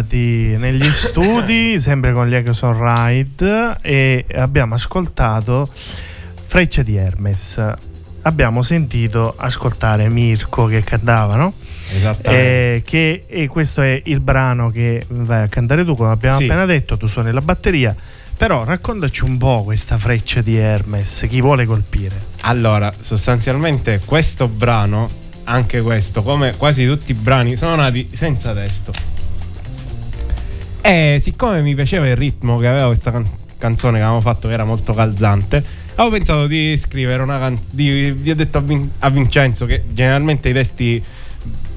Rientrati 0.00 0.56
negli 0.56 0.90
studi, 0.90 1.78
sempre 1.78 2.12
con 2.12 2.28
gli 2.28 2.34
Exxon 2.34 2.78
Ride 2.78 3.76
e 3.82 4.24
abbiamo 4.34 4.74
ascoltato 4.74 5.68
Freccia 6.46 6.82
di 6.82 6.96
Hermes. 6.96 7.62
Abbiamo 8.22 8.62
sentito 8.62 9.34
ascoltare 9.36 10.08
Mirko 10.10 10.66
che 10.66 10.84
cantava, 10.84 11.36
no? 11.36 11.54
Esattamente. 11.94 12.74
Eh, 12.74 12.82
che, 12.84 13.24
e 13.26 13.48
questo 13.48 13.80
è 13.80 14.00
il 14.04 14.20
brano 14.20 14.70
che 14.70 15.04
vai 15.08 15.42
a 15.44 15.48
cantare 15.48 15.84
tu, 15.84 15.96
come 15.96 16.10
abbiamo 16.10 16.36
Sì. 16.38 16.44
appena 16.44 16.66
detto, 16.66 16.96
tu 16.98 17.06
suoni 17.06 17.32
la 17.32 17.40
batteria. 17.40 17.94
Però 18.36 18.64
raccontaci 18.64 19.24
un 19.24 19.36
po' 19.38 19.62
questa 19.64 19.96
freccia 19.98 20.40
di 20.40 20.56
Hermes, 20.56 21.26
chi 21.28 21.40
vuole 21.40 21.64
colpire. 21.66 22.14
Allora, 22.42 22.92
sostanzialmente 22.98 24.00
questo 24.04 24.48
brano, 24.48 25.08
anche 25.44 25.80
questo, 25.80 26.22
come 26.22 26.56
quasi 26.56 26.86
tutti 26.86 27.12
i 27.12 27.14
brani, 27.14 27.56
sono 27.56 27.74
nati 27.74 28.08
senza 28.12 28.52
testo. 28.54 28.92
E 30.82 31.18
siccome 31.20 31.60
mi 31.62 31.74
piaceva 31.74 32.08
il 32.08 32.16
ritmo 32.16 32.58
che 32.58 32.66
aveva 32.66 32.86
questa 32.86 33.10
can- 33.10 33.26
canzone 33.58 33.98
che 33.98 34.02
avevamo 34.02 34.20
fatto, 34.22 34.48
che 34.48 34.54
era 34.54 34.64
molto 34.64 34.94
calzante, 34.94 35.62
avevo 35.94 36.16
pensato 36.16 36.46
di 36.46 36.76
scrivere 36.78 37.22
una 37.22 37.38
canzone. 37.38 37.68
Vi 37.70 38.30
ho 38.30 38.34
detto 38.34 38.58
a, 38.58 38.60
Vin- 38.60 38.90
a 39.00 39.10
Vincenzo 39.10 39.66
che 39.66 39.84
generalmente 39.92 40.48
i 40.48 40.52
testi 40.52 41.02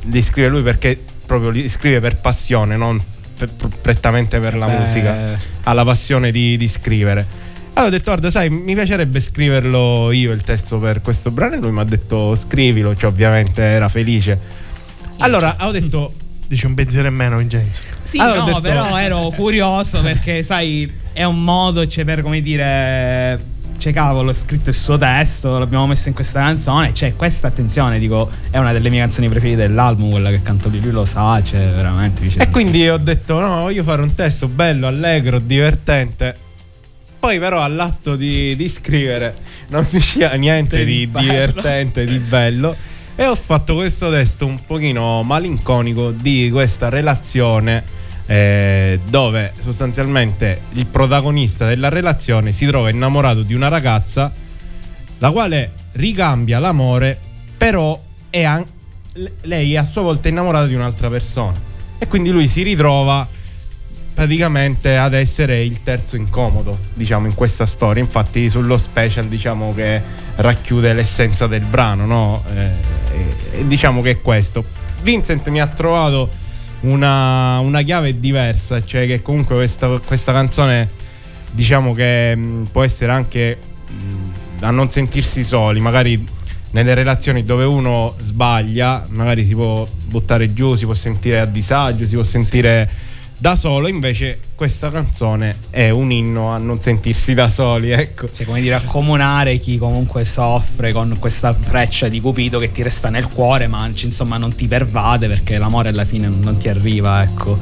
li 0.06 0.22
scrive 0.22 0.48
lui 0.48 0.62
perché 0.62 0.98
proprio 1.26 1.50
li 1.50 1.68
scrive 1.70 2.00
per 2.00 2.18
passione, 2.18 2.76
non 2.78 3.02
per- 3.38 3.52
prettamente 3.82 4.40
per 4.40 4.56
la 4.56 4.66
Beh. 4.66 4.78
musica, 4.78 5.38
ha 5.64 5.74
la 5.74 5.84
passione 5.84 6.32
di, 6.32 6.56
di 6.58 6.68
scrivere. 6.68 7.42
Allora 7.74 7.88
ho 7.88 7.98
detto, 7.98 8.12
guarda, 8.12 8.30
sai, 8.30 8.50
mi 8.50 8.76
piacerebbe 8.76 9.20
scriverlo 9.20 10.12
io 10.12 10.32
il 10.32 10.42
testo 10.42 10.78
per 10.78 11.02
questo 11.02 11.32
brano 11.32 11.56
e 11.56 11.58
lui 11.58 11.72
mi 11.72 11.80
ha 11.80 11.84
detto 11.84 12.36
scrivilo, 12.36 12.96
cioè 12.96 13.10
ovviamente 13.10 13.64
era 13.64 13.90
felice. 13.90 14.40
Allora 15.18 15.56
ho 15.60 15.72
detto, 15.72 16.14
Dici 16.54 16.68
un 16.68 16.76
pensiero 16.76 17.08
in 17.08 17.16
meno, 17.16 17.38
Vincenzo. 17.38 17.82
Sì, 18.04 18.20
Allora, 18.20 18.38
ho 18.38 18.40
no, 18.42 18.46
detto- 18.46 18.62
però 18.62 18.96
ero 18.96 19.32
curioso 19.36 20.02
perché, 20.02 20.44
sai, 20.44 20.92
è 21.12 21.24
un 21.24 21.44
modo, 21.44 21.88
cioè, 21.88 22.06
per 22.06 22.22
come 22.22 22.42
dire. 22.42 23.52
Cioè, 23.80 23.92
cavolo, 23.92 24.30
ho 24.30 24.34
scritto 24.36 24.70
il 24.70 24.76
suo 24.76 24.96
testo, 24.96 25.58
l'abbiamo 25.58 25.88
messo 25.88 26.10
in 26.10 26.14
questa 26.14 26.42
canzone. 26.42 26.94
Cioè, 26.94 27.16
questa, 27.16 27.48
attenzione, 27.48 27.98
dico, 27.98 28.30
è 28.52 28.60
una 28.60 28.72
delle 28.72 28.92
mie 28.92 29.00
canzoni 29.00 29.30
preferite 29.30 29.62
dell'album, 29.62 30.12
quella 30.12 30.30
che 30.30 30.44
canto 30.44 30.70
lì, 30.70 30.80
lui 30.80 30.92
lo 30.92 31.06
sa, 31.06 31.42
cioè, 31.44 31.72
veramente. 31.72 32.22
piace 32.22 32.40
E 32.40 32.50
quindi 32.50 32.88
ho 32.88 32.98
detto: 32.98 33.40
no, 33.40 33.62
voglio 33.62 33.82
fare 33.84 34.04
un 34.04 34.14
testo 34.14 34.48
bello, 34.48 34.86
allegro, 34.86 35.40
divertente. 35.40 36.36
Poi, 37.18 37.40
però, 37.40 37.64
all'atto 37.64 38.16
di, 38.16 38.56
di 38.56 38.70
scrivere 38.70 39.34
non 39.70 39.88
mi 39.90 39.98
usciva 39.98 40.32
niente 40.34 40.86
di 40.86 41.10
divertente, 41.12 42.06
di 42.06 42.20
bello. 42.20 42.76
E 43.16 43.26
ho 43.28 43.36
fatto 43.36 43.76
questo 43.76 44.10
testo 44.10 44.46
un 44.48 44.66
pochino 44.66 45.22
malinconico 45.24 46.12
di 46.12 46.50
questa 46.52 46.90
relazione. 46.90 48.02
eh, 48.26 49.02
dove 49.10 49.52
sostanzialmente 49.60 50.62
il 50.72 50.86
protagonista 50.86 51.68
della 51.68 51.90
relazione 51.90 52.54
si 52.54 52.66
trova 52.66 52.90
innamorato 52.90 53.42
di 53.44 53.54
una 53.54 53.68
ragazza 53.68 54.32
la 55.18 55.30
quale 55.32 55.74
ricambia 55.92 56.58
l'amore, 56.60 57.20
però 57.58 58.02
è 58.30 58.44
an- 58.44 58.66
le- 59.12 59.34
lei 59.42 59.74
è 59.74 59.78
a 59.78 59.84
sua 59.84 60.04
volta 60.04 60.30
innamorata 60.30 60.68
di 60.68 60.74
un'altra 60.74 61.10
persona. 61.10 61.60
E 61.98 62.08
quindi 62.08 62.30
lui 62.30 62.48
si 62.48 62.64
ritrova 62.64 63.28
praticamente 64.14 64.96
ad 64.96 65.14
essere 65.14 65.62
il 65.64 65.84
terzo 65.84 66.16
incomodo, 66.16 66.78
diciamo, 66.94 67.28
in 67.28 67.34
questa 67.34 67.66
storia. 67.66 68.02
Infatti 68.02 68.48
sullo 68.48 68.78
special 68.78 69.26
diciamo 69.28 69.74
che 69.74 70.02
racchiude 70.38 70.94
l'essenza 70.94 71.46
del 71.48 71.64
brano, 71.66 72.06
no? 72.06 72.44
Eh, 72.56 72.70
diciamo 73.66 74.02
che 74.02 74.12
è 74.12 74.22
questo. 74.22 74.64
Vincent 75.02 75.48
mi 75.50 75.62
ha 75.62 75.68
trovato 75.68 76.30
una, 76.82 77.60
una 77.60 77.82
chiave 77.82 78.20
diversa, 78.20 78.84
cioè 78.84 79.06
che 79.06 79.22
comunque 79.22 79.56
questa, 79.56 80.00
questa 80.00 80.32
canzone 80.32 80.90
diciamo 81.52 81.94
che 81.94 82.36
mh, 82.36 82.68
può 82.72 82.84
essere 82.84 83.12
anche 83.12 83.58
mh, 83.88 84.66
a 84.66 84.72
non 84.72 84.90
sentirsi 84.90 85.44
soli, 85.44 85.80
magari 85.80 86.26
nelle 86.72 86.94
relazioni 86.96 87.44
dove 87.44 87.66
uno 87.66 88.16
sbaglia, 88.20 89.06
magari 89.10 89.46
si 89.46 89.54
può 89.54 89.88
buttare 90.06 90.54
giù, 90.54 90.76
si 90.76 90.86
può 90.86 90.94
sentire 90.94 91.40
a 91.40 91.46
disagio, 91.46 92.06
si 92.06 92.16
può 92.16 92.24
sentire 92.24 92.90
da 93.38 93.56
solo, 93.56 93.88
invece 93.88 94.40
questa 94.56 94.90
canzone 94.90 95.58
è 95.70 95.90
un 95.90 96.12
inno 96.12 96.50
a 96.50 96.58
non 96.58 96.82
sentirsi 96.82 97.34
da 97.34 97.50
soli, 97.50 97.92
ecco. 97.92 98.32
Cioè, 98.32 98.46
come 98.46 98.62
dire, 98.62 98.76
accomunare 98.76 99.58
chi 99.58 99.78
comunque 99.78 100.24
soffre 100.24 100.92
con 100.92 101.18
questa 101.20 101.54
freccia 101.54 102.08
di 102.08 102.22
Cupido 102.22 102.60
che 102.60 102.72
ti 102.72 102.82
resta 102.82 103.10
nel 103.10 103.28
cuore, 103.28 103.68
ma 103.68 103.88
insomma 103.88 104.38
non 104.38 104.56
ti 104.56 104.68
pervade 104.68 105.28
perché 105.28 105.58
l'amore 105.58 105.90
alla 105.90 106.06
fine 106.06 106.28
non 106.28 106.58
ti 106.58 106.70
arriva, 106.70 107.22
ecco. 107.24 107.58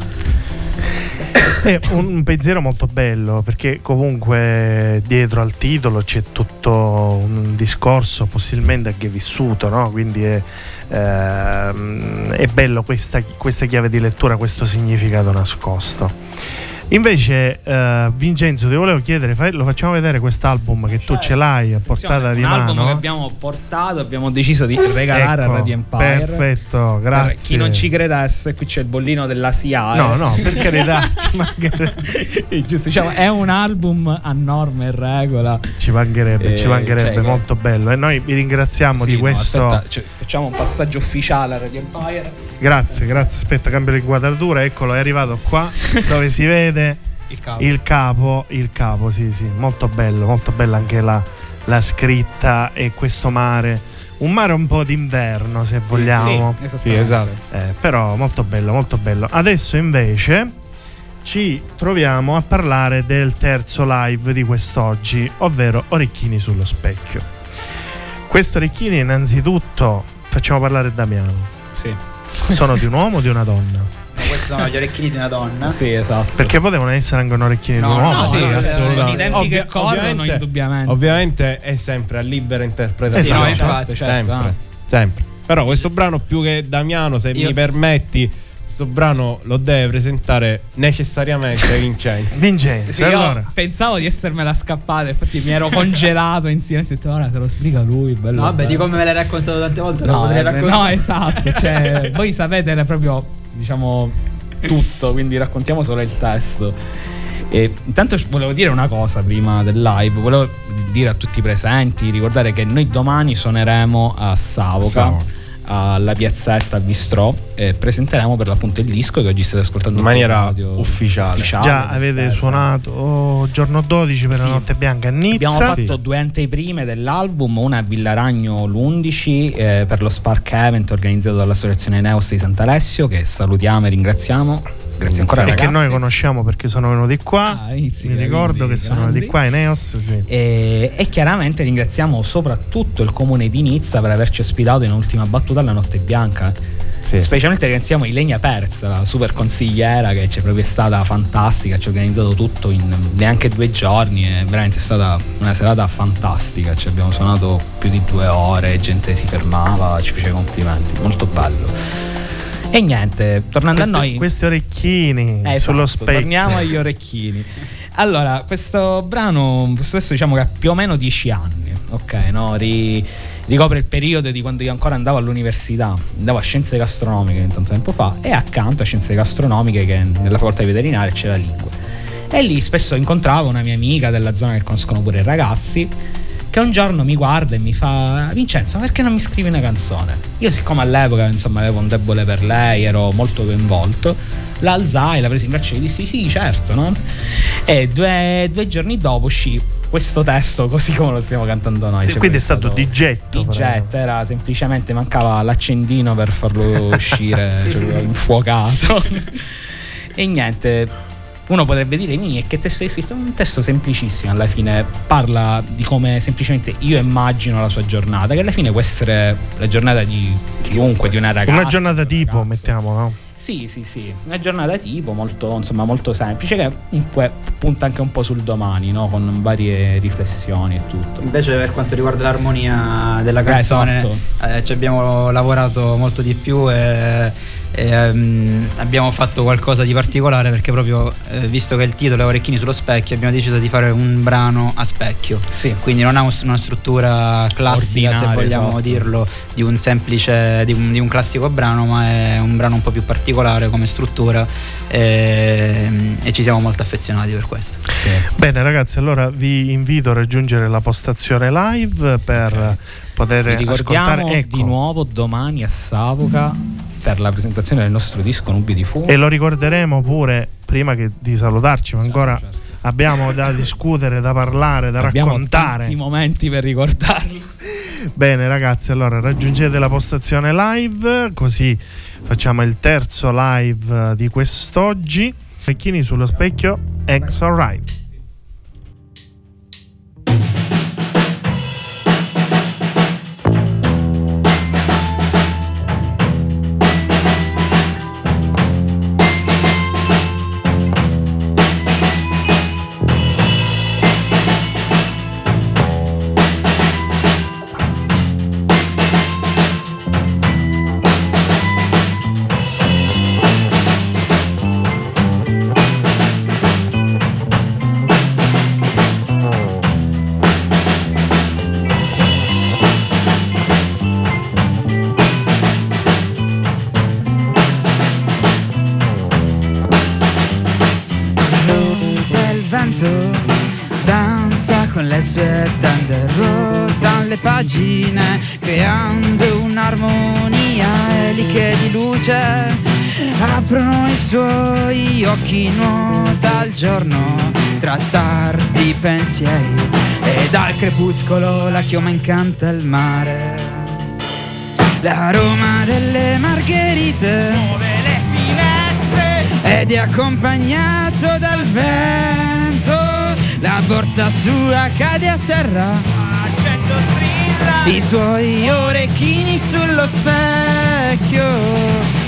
È 1.63 1.79
un 1.91 2.23
pensiero 2.23 2.59
molto 2.59 2.87
bello 2.87 3.41
perché 3.43 3.79
comunque 3.81 5.01
dietro 5.05 5.41
al 5.41 5.55
titolo 5.57 5.99
c'è 5.99 6.23
tutto 6.31 7.19
un 7.21 7.55
discorso 7.55 8.25
possibilmente 8.25 8.89
anche 8.89 9.07
vissuto, 9.07 9.69
no? 9.69 9.91
quindi 9.91 10.23
è, 10.23 10.41
ehm, 10.89 12.31
è 12.31 12.47
bello 12.47 12.83
questa, 12.83 13.21
questa 13.37 13.65
chiave 13.67 13.89
di 13.89 13.99
lettura, 13.99 14.37
questo 14.37 14.65
significato 14.65 15.31
nascosto. 15.31 16.69
Invece, 16.93 17.61
eh, 17.63 18.11
Vincenzo, 18.15 18.67
ti 18.67 18.75
volevo 18.75 18.99
chiedere, 18.99 19.33
fai- 19.33 19.53
lo 19.53 19.63
facciamo 19.63 19.93
vedere 19.93 20.19
quest'album 20.19 20.89
che 20.89 20.99
tu 20.99 21.15
ce 21.17 21.35
l'hai 21.35 21.73
a 21.73 21.79
portata 21.79 22.33
di 22.33 22.41
mano? 22.41 22.55
album 22.69 22.83
che 22.85 22.91
abbiamo 22.91 23.31
portato, 23.39 23.99
abbiamo 23.99 24.29
deciso 24.29 24.65
di 24.65 24.77
regalare 24.93 25.43
Ecco, 25.43 25.51
a 25.51 25.55
Radio 25.55 25.73
Empire. 25.73 26.25
Perfetto, 26.25 26.99
Per 27.01 27.09
grazie. 27.09 27.35
chi 27.37 27.55
non 27.55 27.71
ci 27.71 27.87
credesse, 27.87 28.55
qui 28.55 28.65
c'è 28.65 28.81
il 28.81 28.87
bollino 28.87 29.25
della 29.25 29.53
SIA. 29.53 29.95
No, 29.95 30.15
no, 30.15 30.35
per 30.43 30.53
carità, 30.55 31.07
ci 31.17 31.37
mancherebbe. 31.37 32.65
Giusto, 32.67 32.89
diciamo, 32.89 33.11
è 33.11 33.29
un 33.29 33.47
album 33.47 34.19
a 34.21 34.33
norma 34.33 34.83
e 34.87 34.91
regola. 34.91 35.59
Ci 35.77 35.91
mancherebbe, 35.91 36.47
Eh, 36.51 36.55
ci 36.57 36.67
mancherebbe, 36.67 37.13
cioè 37.13 37.23
molto 37.23 37.55
bello. 37.55 37.91
E 37.91 37.95
noi 37.95 38.19
vi 38.19 38.33
ringraziamo 38.33 39.05
Sì, 39.05 39.11
di 39.11 39.13
no, 39.15 39.19
questo. 39.21 39.65
aspetta, 39.65 39.87
cioè, 39.87 40.03
facciamo 40.17 40.47
un 40.47 40.51
passaggio 40.51 40.97
ufficiale 40.97 41.55
a 41.55 41.57
Radio 41.57 41.79
Empire. 41.79 42.49
Grazie, 42.59 43.05
grazie. 43.05 43.37
Aspetta, 43.37 43.69
cambio 43.69 43.93
l'inquadratura. 43.93 44.61
Eccolo, 44.65 44.93
è 44.93 44.99
arrivato 44.99 45.39
qua 45.41 45.69
dove 46.09 46.29
si 46.29 46.45
vede 46.45 46.79
Il 47.27 47.39
capo. 47.39 47.63
il 47.63 47.81
capo. 47.81 48.45
Il 48.49 48.69
capo, 48.71 49.11
sì, 49.11 49.31
sì, 49.31 49.45
molto 49.55 49.87
bello, 49.87 50.25
molto 50.25 50.51
bella 50.51 50.77
anche 50.77 50.99
la, 51.01 51.23
la 51.65 51.81
scritta 51.81 52.71
e 52.73 52.91
questo 52.91 53.29
mare. 53.29 53.99
Un 54.17 54.33
mare 54.33 54.53
un 54.53 54.67
po' 54.67 54.83
d'inverno, 54.83 55.63
se 55.63 55.79
vogliamo. 55.79 56.55
Sì, 56.61 56.77
Sì, 56.77 56.93
esatto. 56.93 57.55
Eh, 57.55 57.73
però 57.79 58.15
molto 58.15 58.43
bello, 58.43 58.71
molto 58.73 58.97
bello. 58.97 59.27
Adesso 59.29 59.77
invece 59.77 60.59
ci 61.23 61.61
troviamo 61.75 62.35
a 62.35 62.41
parlare 62.41 63.05
del 63.05 63.33
terzo 63.33 63.83
live 63.87 64.33
di 64.33 64.43
quest'oggi, 64.43 65.31
ovvero 65.39 65.85
Orecchini 65.89 66.37
sullo 66.39 66.65
specchio. 66.65 67.21
Questo 68.27 68.57
Orecchini 68.59 68.99
innanzitutto 68.99 70.03
facciamo 70.29 70.59
parlare 70.59 70.93
Damiano. 70.93 71.33
Sì. 71.71 71.93
Sono 72.31 72.75
di 72.75 72.85
un 72.85 72.93
uomo 72.93 73.17
o 73.17 73.21
di 73.21 73.27
una 73.27 73.43
donna? 73.43 73.99
Sono 74.41 74.67
gli 74.67 74.75
orecchini 74.75 75.09
di 75.09 75.15
una 75.15 75.27
donna. 75.27 75.69
Sì, 75.69 75.91
esatto. 75.93 76.33
Perché 76.35 76.59
potevano 76.59 76.89
essere 76.91 77.21
anche 77.21 77.33
un 77.33 77.41
orecchino 77.41 77.75
di 77.77 77.81
No, 77.83 77.95
un 77.95 78.01
uomo. 78.03 78.21
no, 78.21 78.27
sì, 78.27 78.37
sì, 78.37 78.43
assolutamente. 78.43 79.11
I 79.11 79.15
tempi 79.15 79.37
Ovvia- 79.37 79.61
che 79.63 79.67
corrono, 79.69 79.99
ovviamente- 79.99 80.31
indubbiamente. 80.33 80.91
Ovviamente 80.91 81.57
è 81.59 81.75
sempre 81.77 82.17
a 82.17 82.21
libera 82.21 82.63
interpretazione. 82.63 83.51
Esatto, 83.51 83.63
infatti, 83.65 83.95
certo, 83.95 84.13
sempre, 84.15 84.33
ah. 84.49 84.53
sempre. 84.85 85.23
Però 85.45 85.65
questo 85.65 85.89
brano 85.89 86.19
più 86.19 86.41
che 86.41 86.65
Damiano, 86.67 87.17
se 87.17 87.29
Io- 87.29 87.47
mi 87.47 87.53
permetti, 87.53 88.29
questo 88.63 88.85
brano 88.85 89.39
lo 89.43 89.57
deve 89.57 89.89
presentare 89.89 90.61
necessariamente 90.75 91.77
Vincenzo. 91.79 92.29
Vincenzo, 92.39 92.91
Sì, 92.91 93.03
allora. 93.03 93.39
io 93.41 93.51
pensavo 93.53 93.97
di 93.97 94.05
essermela 94.05 94.53
scappata, 94.53 95.09
infatti 95.09 95.41
mi 95.43 95.51
ero 95.51 95.69
congelato 95.69 96.47
in 96.47 96.61
silenzio. 96.61 96.95
Ho 96.95 96.99
detto, 96.99 97.13
ora 97.13 97.29
se 97.31 97.37
lo 97.37 97.47
sbriga 97.47 97.81
lui. 97.81 98.13
Bello, 98.13 98.35
No, 98.37 98.41
vabbè, 98.43 98.55
bello." 98.55 98.69
di 98.69 98.75
come 98.77 98.97
me 98.97 99.03
l'hai 99.03 99.13
raccontato 99.13 99.59
tante 99.59 99.81
volte, 99.81 100.05
No, 100.05 100.29
eh, 100.31 100.41
no, 100.61 100.87
esatto. 100.87 101.51
Cioè, 101.51 102.11
voi 102.15 102.31
sapete 102.31 102.71
era 102.71 102.85
proprio, 102.85 103.39
diciamo, 103.53 104.11
tutto, 104.61 105.11
quindi 105.11 105.37
raccontiamo 105.37 105.83
solo 105.83 106.01
il 106.01 106.17
testo. 106.17 106.73
E 107.49 107.73
intanto 107.85 108.17
volevo 108.29 108.53
dire 108.53 108.69
una 108.69 108.87
cosa 108.87 109.21
prima 109.21 109.61
del 109.61 109.81
live, 109.81 110.21
volevo 110.21 110.49
dire 110.91 111.09
a 111.09 111.13
tutti 111.13 111.39
i 111.39 111.41
presenti, 111.41 112.09
ricordare 112.09 112.53
che 112.53 112.63
noi 112.63 112.87
domani 112.87 113.35
suoneremo 113.35 114.15
a 114.17 114.35
Savoca. 114.35 114.87
Savoca. 114.87 115.39
Alla 115.73 116.13
piazzetta 116.13 116.81
Bistrò 116.81 117.33
e 117.55 117.73
presenteremo 117.73 118.35
per 118.35 118.47
l'appunto 118.47 118.81
il 118.81 118.87
disco 118.87 119.21
che 119.21 119.29
oggi 119.29 119.41
state 119.41 119.61
ascoltando 119.61 119.99
In 119.99 120.03
maniera 120.03 120.33
radio 120.43 120.77
ufficiale. 120.77 121.41
Già 121.41 121.87
avete 121.87 122.23
stessa. 122.23 122.35
suonato 122.35 122.91
oh, 122.91 123.49
giorno 123.51 123.81
12 123.81 124.27
per 124.27 124.35
Sì. 124.35 124.43
la 124.43 124.49
notte 124.49 124.73
bianca 124.73 125.07
a 125.07 125.11
Nizza. 125.11 125.35
Abbiamo 125.35 125.73
fatto 125.73 125.95
due 125.95 126.17
anteprime 126.17 126.83
dell'album, 126.83 127.57
una 127.57 127.77
a 127.77 127.81
Villaragno 127.83 128.65
l'11 128.65 129.53
eh, 129.55 129.85
per 129.87 130.01
lo 130.01 130.09
Spark 130.09 130.51
Event 130.51 130.91
organizzato 130.91 131.37
dall'Associazione 131.37 132.01
Neos 132.01 132.29
di 132.29 132.37
Sant'Alessio 132.37 133.07
che 133.07 133.23
salutiamo 133.23 133.85
e 133.85 133.89
ringraziamo. 133.89 134.63
Grazie 135.01 135.21
ancora 135.21 135.45
e 135.45 135.55
che 135.55 135.67
noi 135.67 135.89
conosciamo 135.89 136.43
perché 136.43 136.67
sono 136.67 136.89
venuti 136.89 137.17
qua. 137.17 137.65
Ah, 137.65 137.73
Mi 137.73 137.91
ricordo 138.15 138.67
che 138.67 138.77
sono 138.77 139.07
venuti 139.07 139.25
qua 139.25 139.45
i 139.45 139.49
Neos, 139.49 139.97
sì. 139.97 140.21
E, 140.27 140.91
e 140.95 141.09
chiaramente 141.09 141.63
ringraziamo 141.63 142.21
soprattutto 142.21 143.01
il 143.01 143.11
comune 143.11 143.49
di 143.49 143.63
Nizza 143.63 143.99
per 143.99 144.11
averci 144.11 144.41
ospitato 144.41 144.83
in 144.83 144.91
ultima 144.91 145.25
battuta 145.25 145.61
alla 145.61 145.71
Notte 145.71 145.97
Bianca. 145.97 146.53
Sì. 146.99 147.19
Specialmente 147.19 147.65
ringraziamo 147.65 148.05
Ilenia 148.05 148.37
Perz, 148.37 148.83
la 148.83 149.03
super 149.03 149.33
consigliera 149.33 150.13
che 150.13 150.29
ci 150.29 150.37
è 150.37 150.41
proprio 150.43 150.63
stata 150.63 151.03
fantastica, 151.03 151.79
ci 151.79 151.87
ha 151.87 151.89
organizzato 151.89 152.35
tutto 152.35 152.69
in 152.69 152.95
neanche 153.15 153.49
due 153.49 153.71
giorni, 153.71 154.23
è 154.23 154.45
veramente 154.45 154.79
stata 154.79 155.17
una 155.39 155.53
serata 155.55 155.87
fantastica, 155.87 156.75
ci 156.75 156.87
abbiamo 156.87 157.11
suonato 157.11 157.59
più 157.79 157.89
di 157.89 158.01
due 158.09 158.27
ore, 158.27 158.79
gente 158.79 159.15
si 159.15 159.25
fermava, 159.25 159.99
ci 159.99 160.13
faceva 160.13 160.35
complimenti, 160.35 161.01
molto 161.01 161.25
bello. 161.25 162.10
E 162.73 162.79
niente, 162.79 163.43
tornando 163.49 163.81
Questi, 163.81 163.95
a 163.95 163.99
noi... 163.99 164.15
questi 164.15 164.45
orecchini 164.45 165.41
Eh, 165.43 165.59
sullo 165.59 165.83
esatto, 165.83 166.05
specchio. 166.05 166.21
Torniamo 166.21 166.55
agli 166.55 166.75
orecchini. 166.77 167.43
Allora, 167.95 168.45
questo 168.47 169.01
brano, 169.05 169.73
testo 169.77 170.13
diciamo 170.13 170.35
che 170.35 170.41
ha 170.41 170.49
più 170.57 170.71
o 170.71 170.73
meno 170.73 170.95
dieci 170.95 171.29
anni, 171.29 171.73
ok? 171.89 172.13
No? 172.31 172.55
Ri- 172.55 173.05
ricopre 173.47 173.79
il 173.79 173.83
periodo 173.83 174.31
di 174.31 174.41
quando 174.41 174.63
io 174.63 174.71
ancora 174.71 174.95
andavo 174.95 175.17
all'università, 175.17 175.97
andavo 176.17 176.37
a 176.37 176.41
scienze 176.41 176.77
gastronomiche 176.77 177.45
tanto 177.47 177.71
tempo 177.71 177.91
fa, 177.91 178.15
e 178.21 178.31
accanto 178.31 178.83
a 178.83 178.85
scienze 178.85 179.13
gastronomiche 179.15 179.85
che 179.85 179.97
nella 180.03 180.37
facoltà 180.37 180.61
di 180.61 180.67
veterinaria 180.67 181.11
c'era 181.11 181.35
lingua. 181.35 181.69
E 182.29 182.41
lì 182.41 182.61
spesso 182.61 182.95
incontravo 182.95 183.49
una 183.49 183.61
mia 183.61 183.73
amica 183.73 184.09
della 184.09 184.33
zona 184.33 184.53
che 184.53 184.63
conoscono 184.63 185.01
pure 185.01 185.19
i 185.19 185.23
ragazzi 185.23 185.85
che 186.51 186.59
un 186.59 186.69
giorno 186.69 187.05
mi 187.05 187.15
guarda 187.15 187.55
e 187.55 187.59
mi 187.59 187.73
fa 187.73 188.29
Vincenzo 188.33 188.77
perché 188.77 189.01
non 189.01 189.13
mi 189.13 189.21
scrivi 189.21 189.47
una 189.47 189.61
canzone? 189.61 190.17
Io 190.39 190.51
siccome 190.51 190.81
all'epoca 190.81 191.25
insomma 191.25 191.61
avevo 191.61 191.79
un 191.79 191.87
debole 191.87 192.25
per 192.25 192.43
lei 192.43 192.83
ero 192.83 193.11
molto 193.13 193.45
coinvolto 193.45 194.15
la 194.59 194.73
alzai, 194.73 195.21
la 195.21 195.29
presi 195.29 195.45
in 195.45 195.51
braccio 195.51 195.73
e 195.73 195.77
gli 195.77 195.81
dissi 195.81 196.05
sì 196.05 196.29
certo 196.29 196.75
no? 196.75 196.93
e 197.65 197.87
due, 197.87 198.49
due 198.51 198.67
giorni 198.67 198.97
dopo 198.97 199.25
uscì 199.25 199.59
questo 199.89 200.23
testo 200.23 200.67
così 200.67 200.93
come 200.93 201.13
lo 201.13 201.21
stiamo 201.21 201.45
cantando 201.45 201.89
noi 201.89 202.07
Cioè, 202.09 202.17
quindi 202.17 202.37
è 202.37 202.41
stato 202.41 202.67
di 202.67 202.89
getto. 202.89 203.43
di 203.43 203.47
jet, 203.47 203.93
era 203.93 204.23
semplicemente 204.25 204.93
mancava 204.93 205.41
l'accendino 205.41 206.13
per 206.15 206.31
farlo 206.31 206.93
uscire 206.93 207.63
cioè, 207.71 207.99
infuocato 207.99 209.01
e 210.13 210.25
niente 210.27 211.09
uno 211.51 211.65
potrebbe 211.65 211.97
dire 211.97 212.15
mi 212.17 212.41
è 212.41 212.47
che 212.47 212.59
testo 212.59 212.83
hai 212.83 212.89
scritto 212.89 213.13
un 213.13 213.33
testo 213.33 213.61
semplicissimo 213.61 214.31
alla 214.31 214.45
fine 214.45 214.85
parla 215.05 215.61
di 215.67 215.83
come 215.83 216.19
semplicemente 216.19 216.73
io 216.79 216.97
immagino 216.97 217.59
la 217.59 217.69
sua 217.69 217.85
giornata 217.85 218.33
che 218.33 218.39
alla 218.39 218.51
fine 218.51 218.71
può 218.71 218.79
essere 218.79 219.37
la 219.57 219.67
giornata 219.67 220.03
di 220.03 220.33
chiunque 220.61 221.09
di 221.09 221.17
una 221.17 221.31
ragazza 221.31 221.59
Una 221.59 221.69
giornata 221.69 222.05
tipo, 222.05 222.31
ragazzo. 222.37 222.49
mettiamo, 222.49 222.93
no? 222.93 223.13
Sì, 223.41 223.67
sì, 223.67 223.83
sì, 223.83 224.13
una 224.25 224.37
giornata 224.37 224.77
tipo 224.77 225.13
molto, 225.13 225.55
insomma, 225.57 225.83
molto 225.83 226.13
semplice 226.13 226.55
che 226.55 226.71
comunque 226.89 227.31
punta 227.57 227.87
anche 227.87 227.99
un 227.99 228.11
po' 228.11 228.21
sul 228.21 228.41
domani, 228.41 228.91
no? 228.91 229.07
Con 229.07 229.41
varie 229.41 229.97
riflessioni 229.97 230.75
e 230.75 230.81
tutto. 230.87 231.21
Invece 231.21 231.55
per 231.55 231.71
quanto 231.71 231.95
riguarda 231.95 232.21
l'armonia 232.21 233.19
della 233.23 233.41
canzone 233.41 233.97
esatto. 233.97 234.15
eh, 234.43 234.63
ci 234.63 234.73
abbiamo 234.73 235.31
lavorato 235.31 235.97
molto 235.97 236.21
di 236.21 236.35
più 236.35 236.71
e, 236.71 237.31
e, 237.71 237.87
ehm, 237.89 238.67
abbiamo 238.77 239.11
fatto 239.11 239.43
qualcosa 239.43 239.83
di 239.83 239.93
particolare 239.93 240.49
perché 240.49 240.71
proprio 240.71 241.13
eh, 241.29 241.47
visto 241.47 241.75
che 241.77 241.83
il 241.83 241.95
titolo 241.95 242.23
è 242.23 242.25
Orecchini 242.25 242.57
sullo 242.57 242.73
specchio 242.73 243.15
abbiamo 243.15 243.33
deciso 243.33 243.57
di 243.57 243.69
fare 243.69 243.89
un 243.89 244.21
brano 244.23 244.71
a 244.75 244.83
specchio. 244.83 245.39
Sì. 245.49 245.75
Quindi 245.79 246.03
non 246.03 246.17
ha 246.17 246.21
un- 246.21 246.33
una 246.43 246.57
struttura 246.57 247.47
classica 247.53 248.09
se 248.09 248.15
Ordinaria, 248.15 248.33
vogliamo 248.41 248.67
esatto. 248.67 248.81
dirlo 248.81 249.27
di 249.53 249.61
un 249.61 249.77
semplice 249.77 250.63
di 250.65 250.73
un, 250.73 250.91
di 250.91 250.99
un 250.99 251.07
classico 251.07 251.49
brano 251.49 251.85
ma 251.85 252.05
è 252.05 252.39
un 252.39 252.57
brano 252.57 252.75
un 252.75 252.81
po' 252.81 252.91
più 252.91 253.03
particolare 253.03 253.69
come 253.69 253.85
struttura 253.85 254.45
e, 254.87 256.17
e 256.21 256.31
ci 256.31 256.43
siamo 256.43 256.59
molto 256.59 256.81
affezionati 256.81 257.31
per 257.31 257.47
questo. 257.47 257.77
Bene 258.35 258.61
ragazzi, 258.61 258.97
allora 258.99 259.29
vi 259.29 259.71
invito 259.71 260.11
a 260.11 260.13
raggiungere 260.13 260.67
la 260.67 260.81
postazione 260.81 261.51
live 261.51 262.17
per 262.19 262.53
Ok. 262.53 262.77
poter 263.13 263.47
ascoltare 263.67 264.23
ecco. 264.37 264.55
di 264.55 264.63
nuovo 264.63 265.03
domani 265.03 265.63
a 265.63 265.67
Savoca 265.67 266.53
per 267.01 267.19
la 267.19 267.31
presentazione 267.31 267.81
del 267.83 267.91
nostro 267.91 268.21
disco 268.21 268.51
Nubi 268.51 268.73
di 268.73 268.83
Fumo. 268.83 269.05
E 269.07 269.15
lo 269.15 269.27
ricorderemo 269.27 270.01
pure 270.01 270.47
prima 270.65 270.95
che 270.95 271.09
di 271.19 271.35
salutarci, 271.35 271.95
ma 271.95 272.03
Certo, 272.03 272.17
ancora 272.19 272.39
certo. 272.39 272.59
abbiamo 272.81 273.31
da 273.33 273.51
discutere, 273.53 274.21
da 274.21 274.33
parlare, 274.33 274.91
da 274.91 274.99
Abbiamo 275.01 275.31
raccontare. 275.31 275.83
tanti 275.83 275.95
momenti 275.95 276.49
per 276.49 276.63
ricordarlo. 276.63 277.39
Bene 278.13 278.47
ragazzi, 278.47 278.91
allora 278.91 279.19
raggiungete 279.19 279.77
la 279.77 279.89
postazione 279.89 280.51
live, 280.53 281.31
così 281.33 281.77
facciamo 282.23 282.63
il 282.63 282.79
terzo 282.79 283.29
live 283.33 284.11
eh, 284.11 284.15
di 284.15 284.27
quest'oggi. 284.27 285.33
Orecchini 285.63 286.01
sullo 286.01 286.25
specchio, 286.25 286.79
Eggs 287.05 287.41
Alright. 287.41 287.99
Pagine 337.71 338.41
creando 338.59 339.61
un'armonia 339.61 341.29
eliche 341.29 341.77
di 341.79 341.91
luce 341.91 342.75
aprono 343.39 344.11
i 344.11 344.17
suoi 344.17 345.23
occhi 345.23 345.69
nuota 345.69 346.65
il 346.65 346.73
giorno 346.73 347.51
tra 347.79 347.97
tardi 348.09 348.93
pensieri 348.99 349.89
e 350.21 350.49
dal 350.49 350.75
crepuscolo 350.75 351.69
la 351.69 351.81
chioma 351.81 352.09
incanta 352.09 352.67
il 352.69 352.83
mare 352.83 353.79
L'aroma 354.99 355.85
delle 355.85 356.37
margherite 356.37 357.51
muove 357.55 357.87
le 358.03 358.21
finestre 358.33 359.79
ed 359.79 359.91
è 359.91 359.97
accompagnato 359.97 361.39
dal 361.39 361.63
vento. 361.65 362.95
La 363.61 363.81
borsa 363.87 364.29
sua 364.29 364.89
cade 364.95 365.27
a 365.27 365.39
terra. 365.43 365.89
Accendo 366.43 366.93
strilla. 367.09 367.20
I 367.85 367.99
suoi 367.99 368.69
orecchini 368.69 369.57
sullo 369.57 370.05
specchio. 370.05 372.20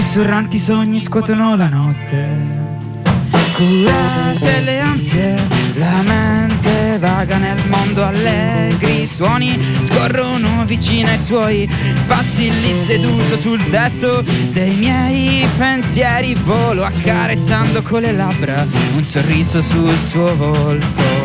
Sussurranti 0.00 0.58
sogni 0.58 0.98
scuotono 0.98 1.56
la 1.56 1.68
notte. 1.68 2.26
Curate 3.54 4.60
le 4.60 4.80
ansie, 4.80 5.46
la 5.74 6.00
mente 6.02 6.96
vaga 6.98 7.36
nel 7.36 7.62
mondo 7.68 8.02
allegri, 8.02 9.06
suoni 9.06 9.62
scorrono 9.80 10.64
vicino 10.64 11.10
ai 11.10 11.18
suoi 11.18 11.70
passi 12.06 12.50
lì 12.50 12.72
seduto 12.72 13.36
sul 13.36 13.62
tetto 13.68 14.24
dei 14.52 14.74
miei 14.74 15.46
pensieri, 15.58 16.32
volo 16.32 16.82
accarezzando 16.82 17.82
con 17.82 18.00
le 18.00 18.12
labbra 18.12 18.66
un 18.96 19.04
sorriso 19.04 19.60
sul 19.60 19.94
suo 20.08 20.34
volto. 20.34 21.19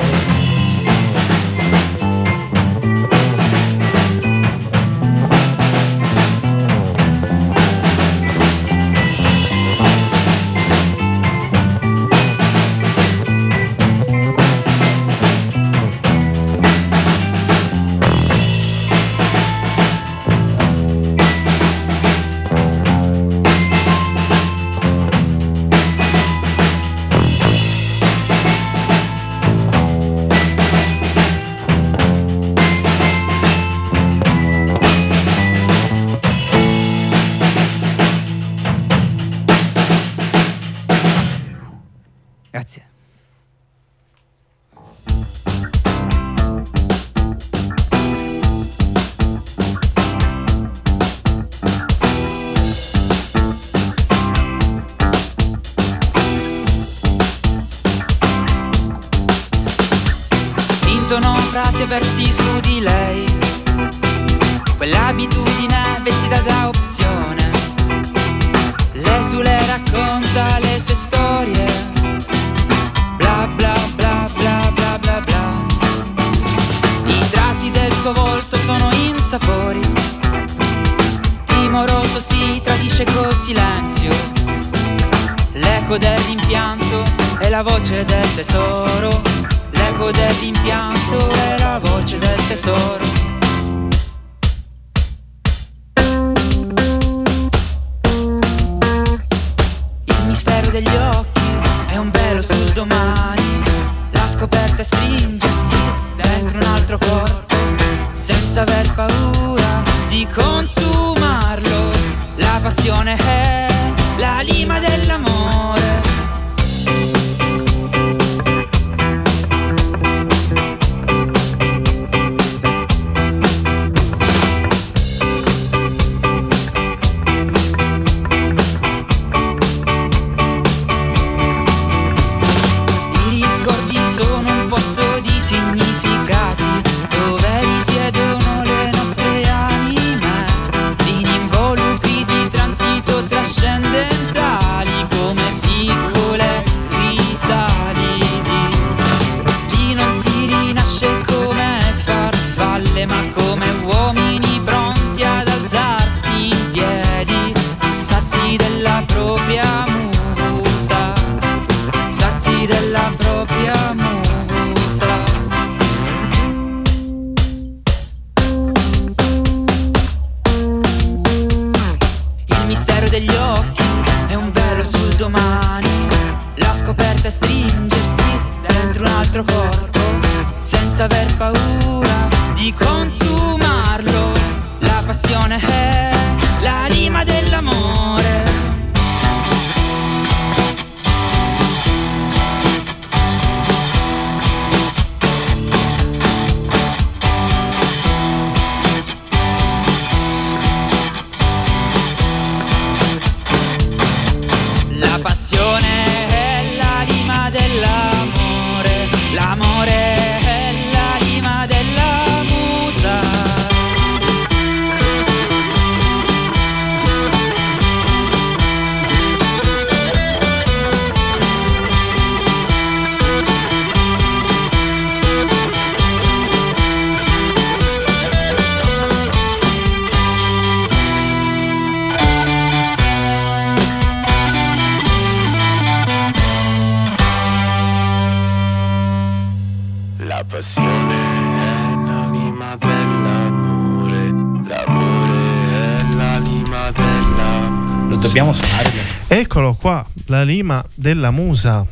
Dobbiamo 248.36 248.52
suonare. 248.52 248.90
Eccolo 249.28 249.76
qua, 249.80 250.06
la 250.26 250.44
lima 250.44 250.84
della 250.94 251.32
musa. 251.32 251.86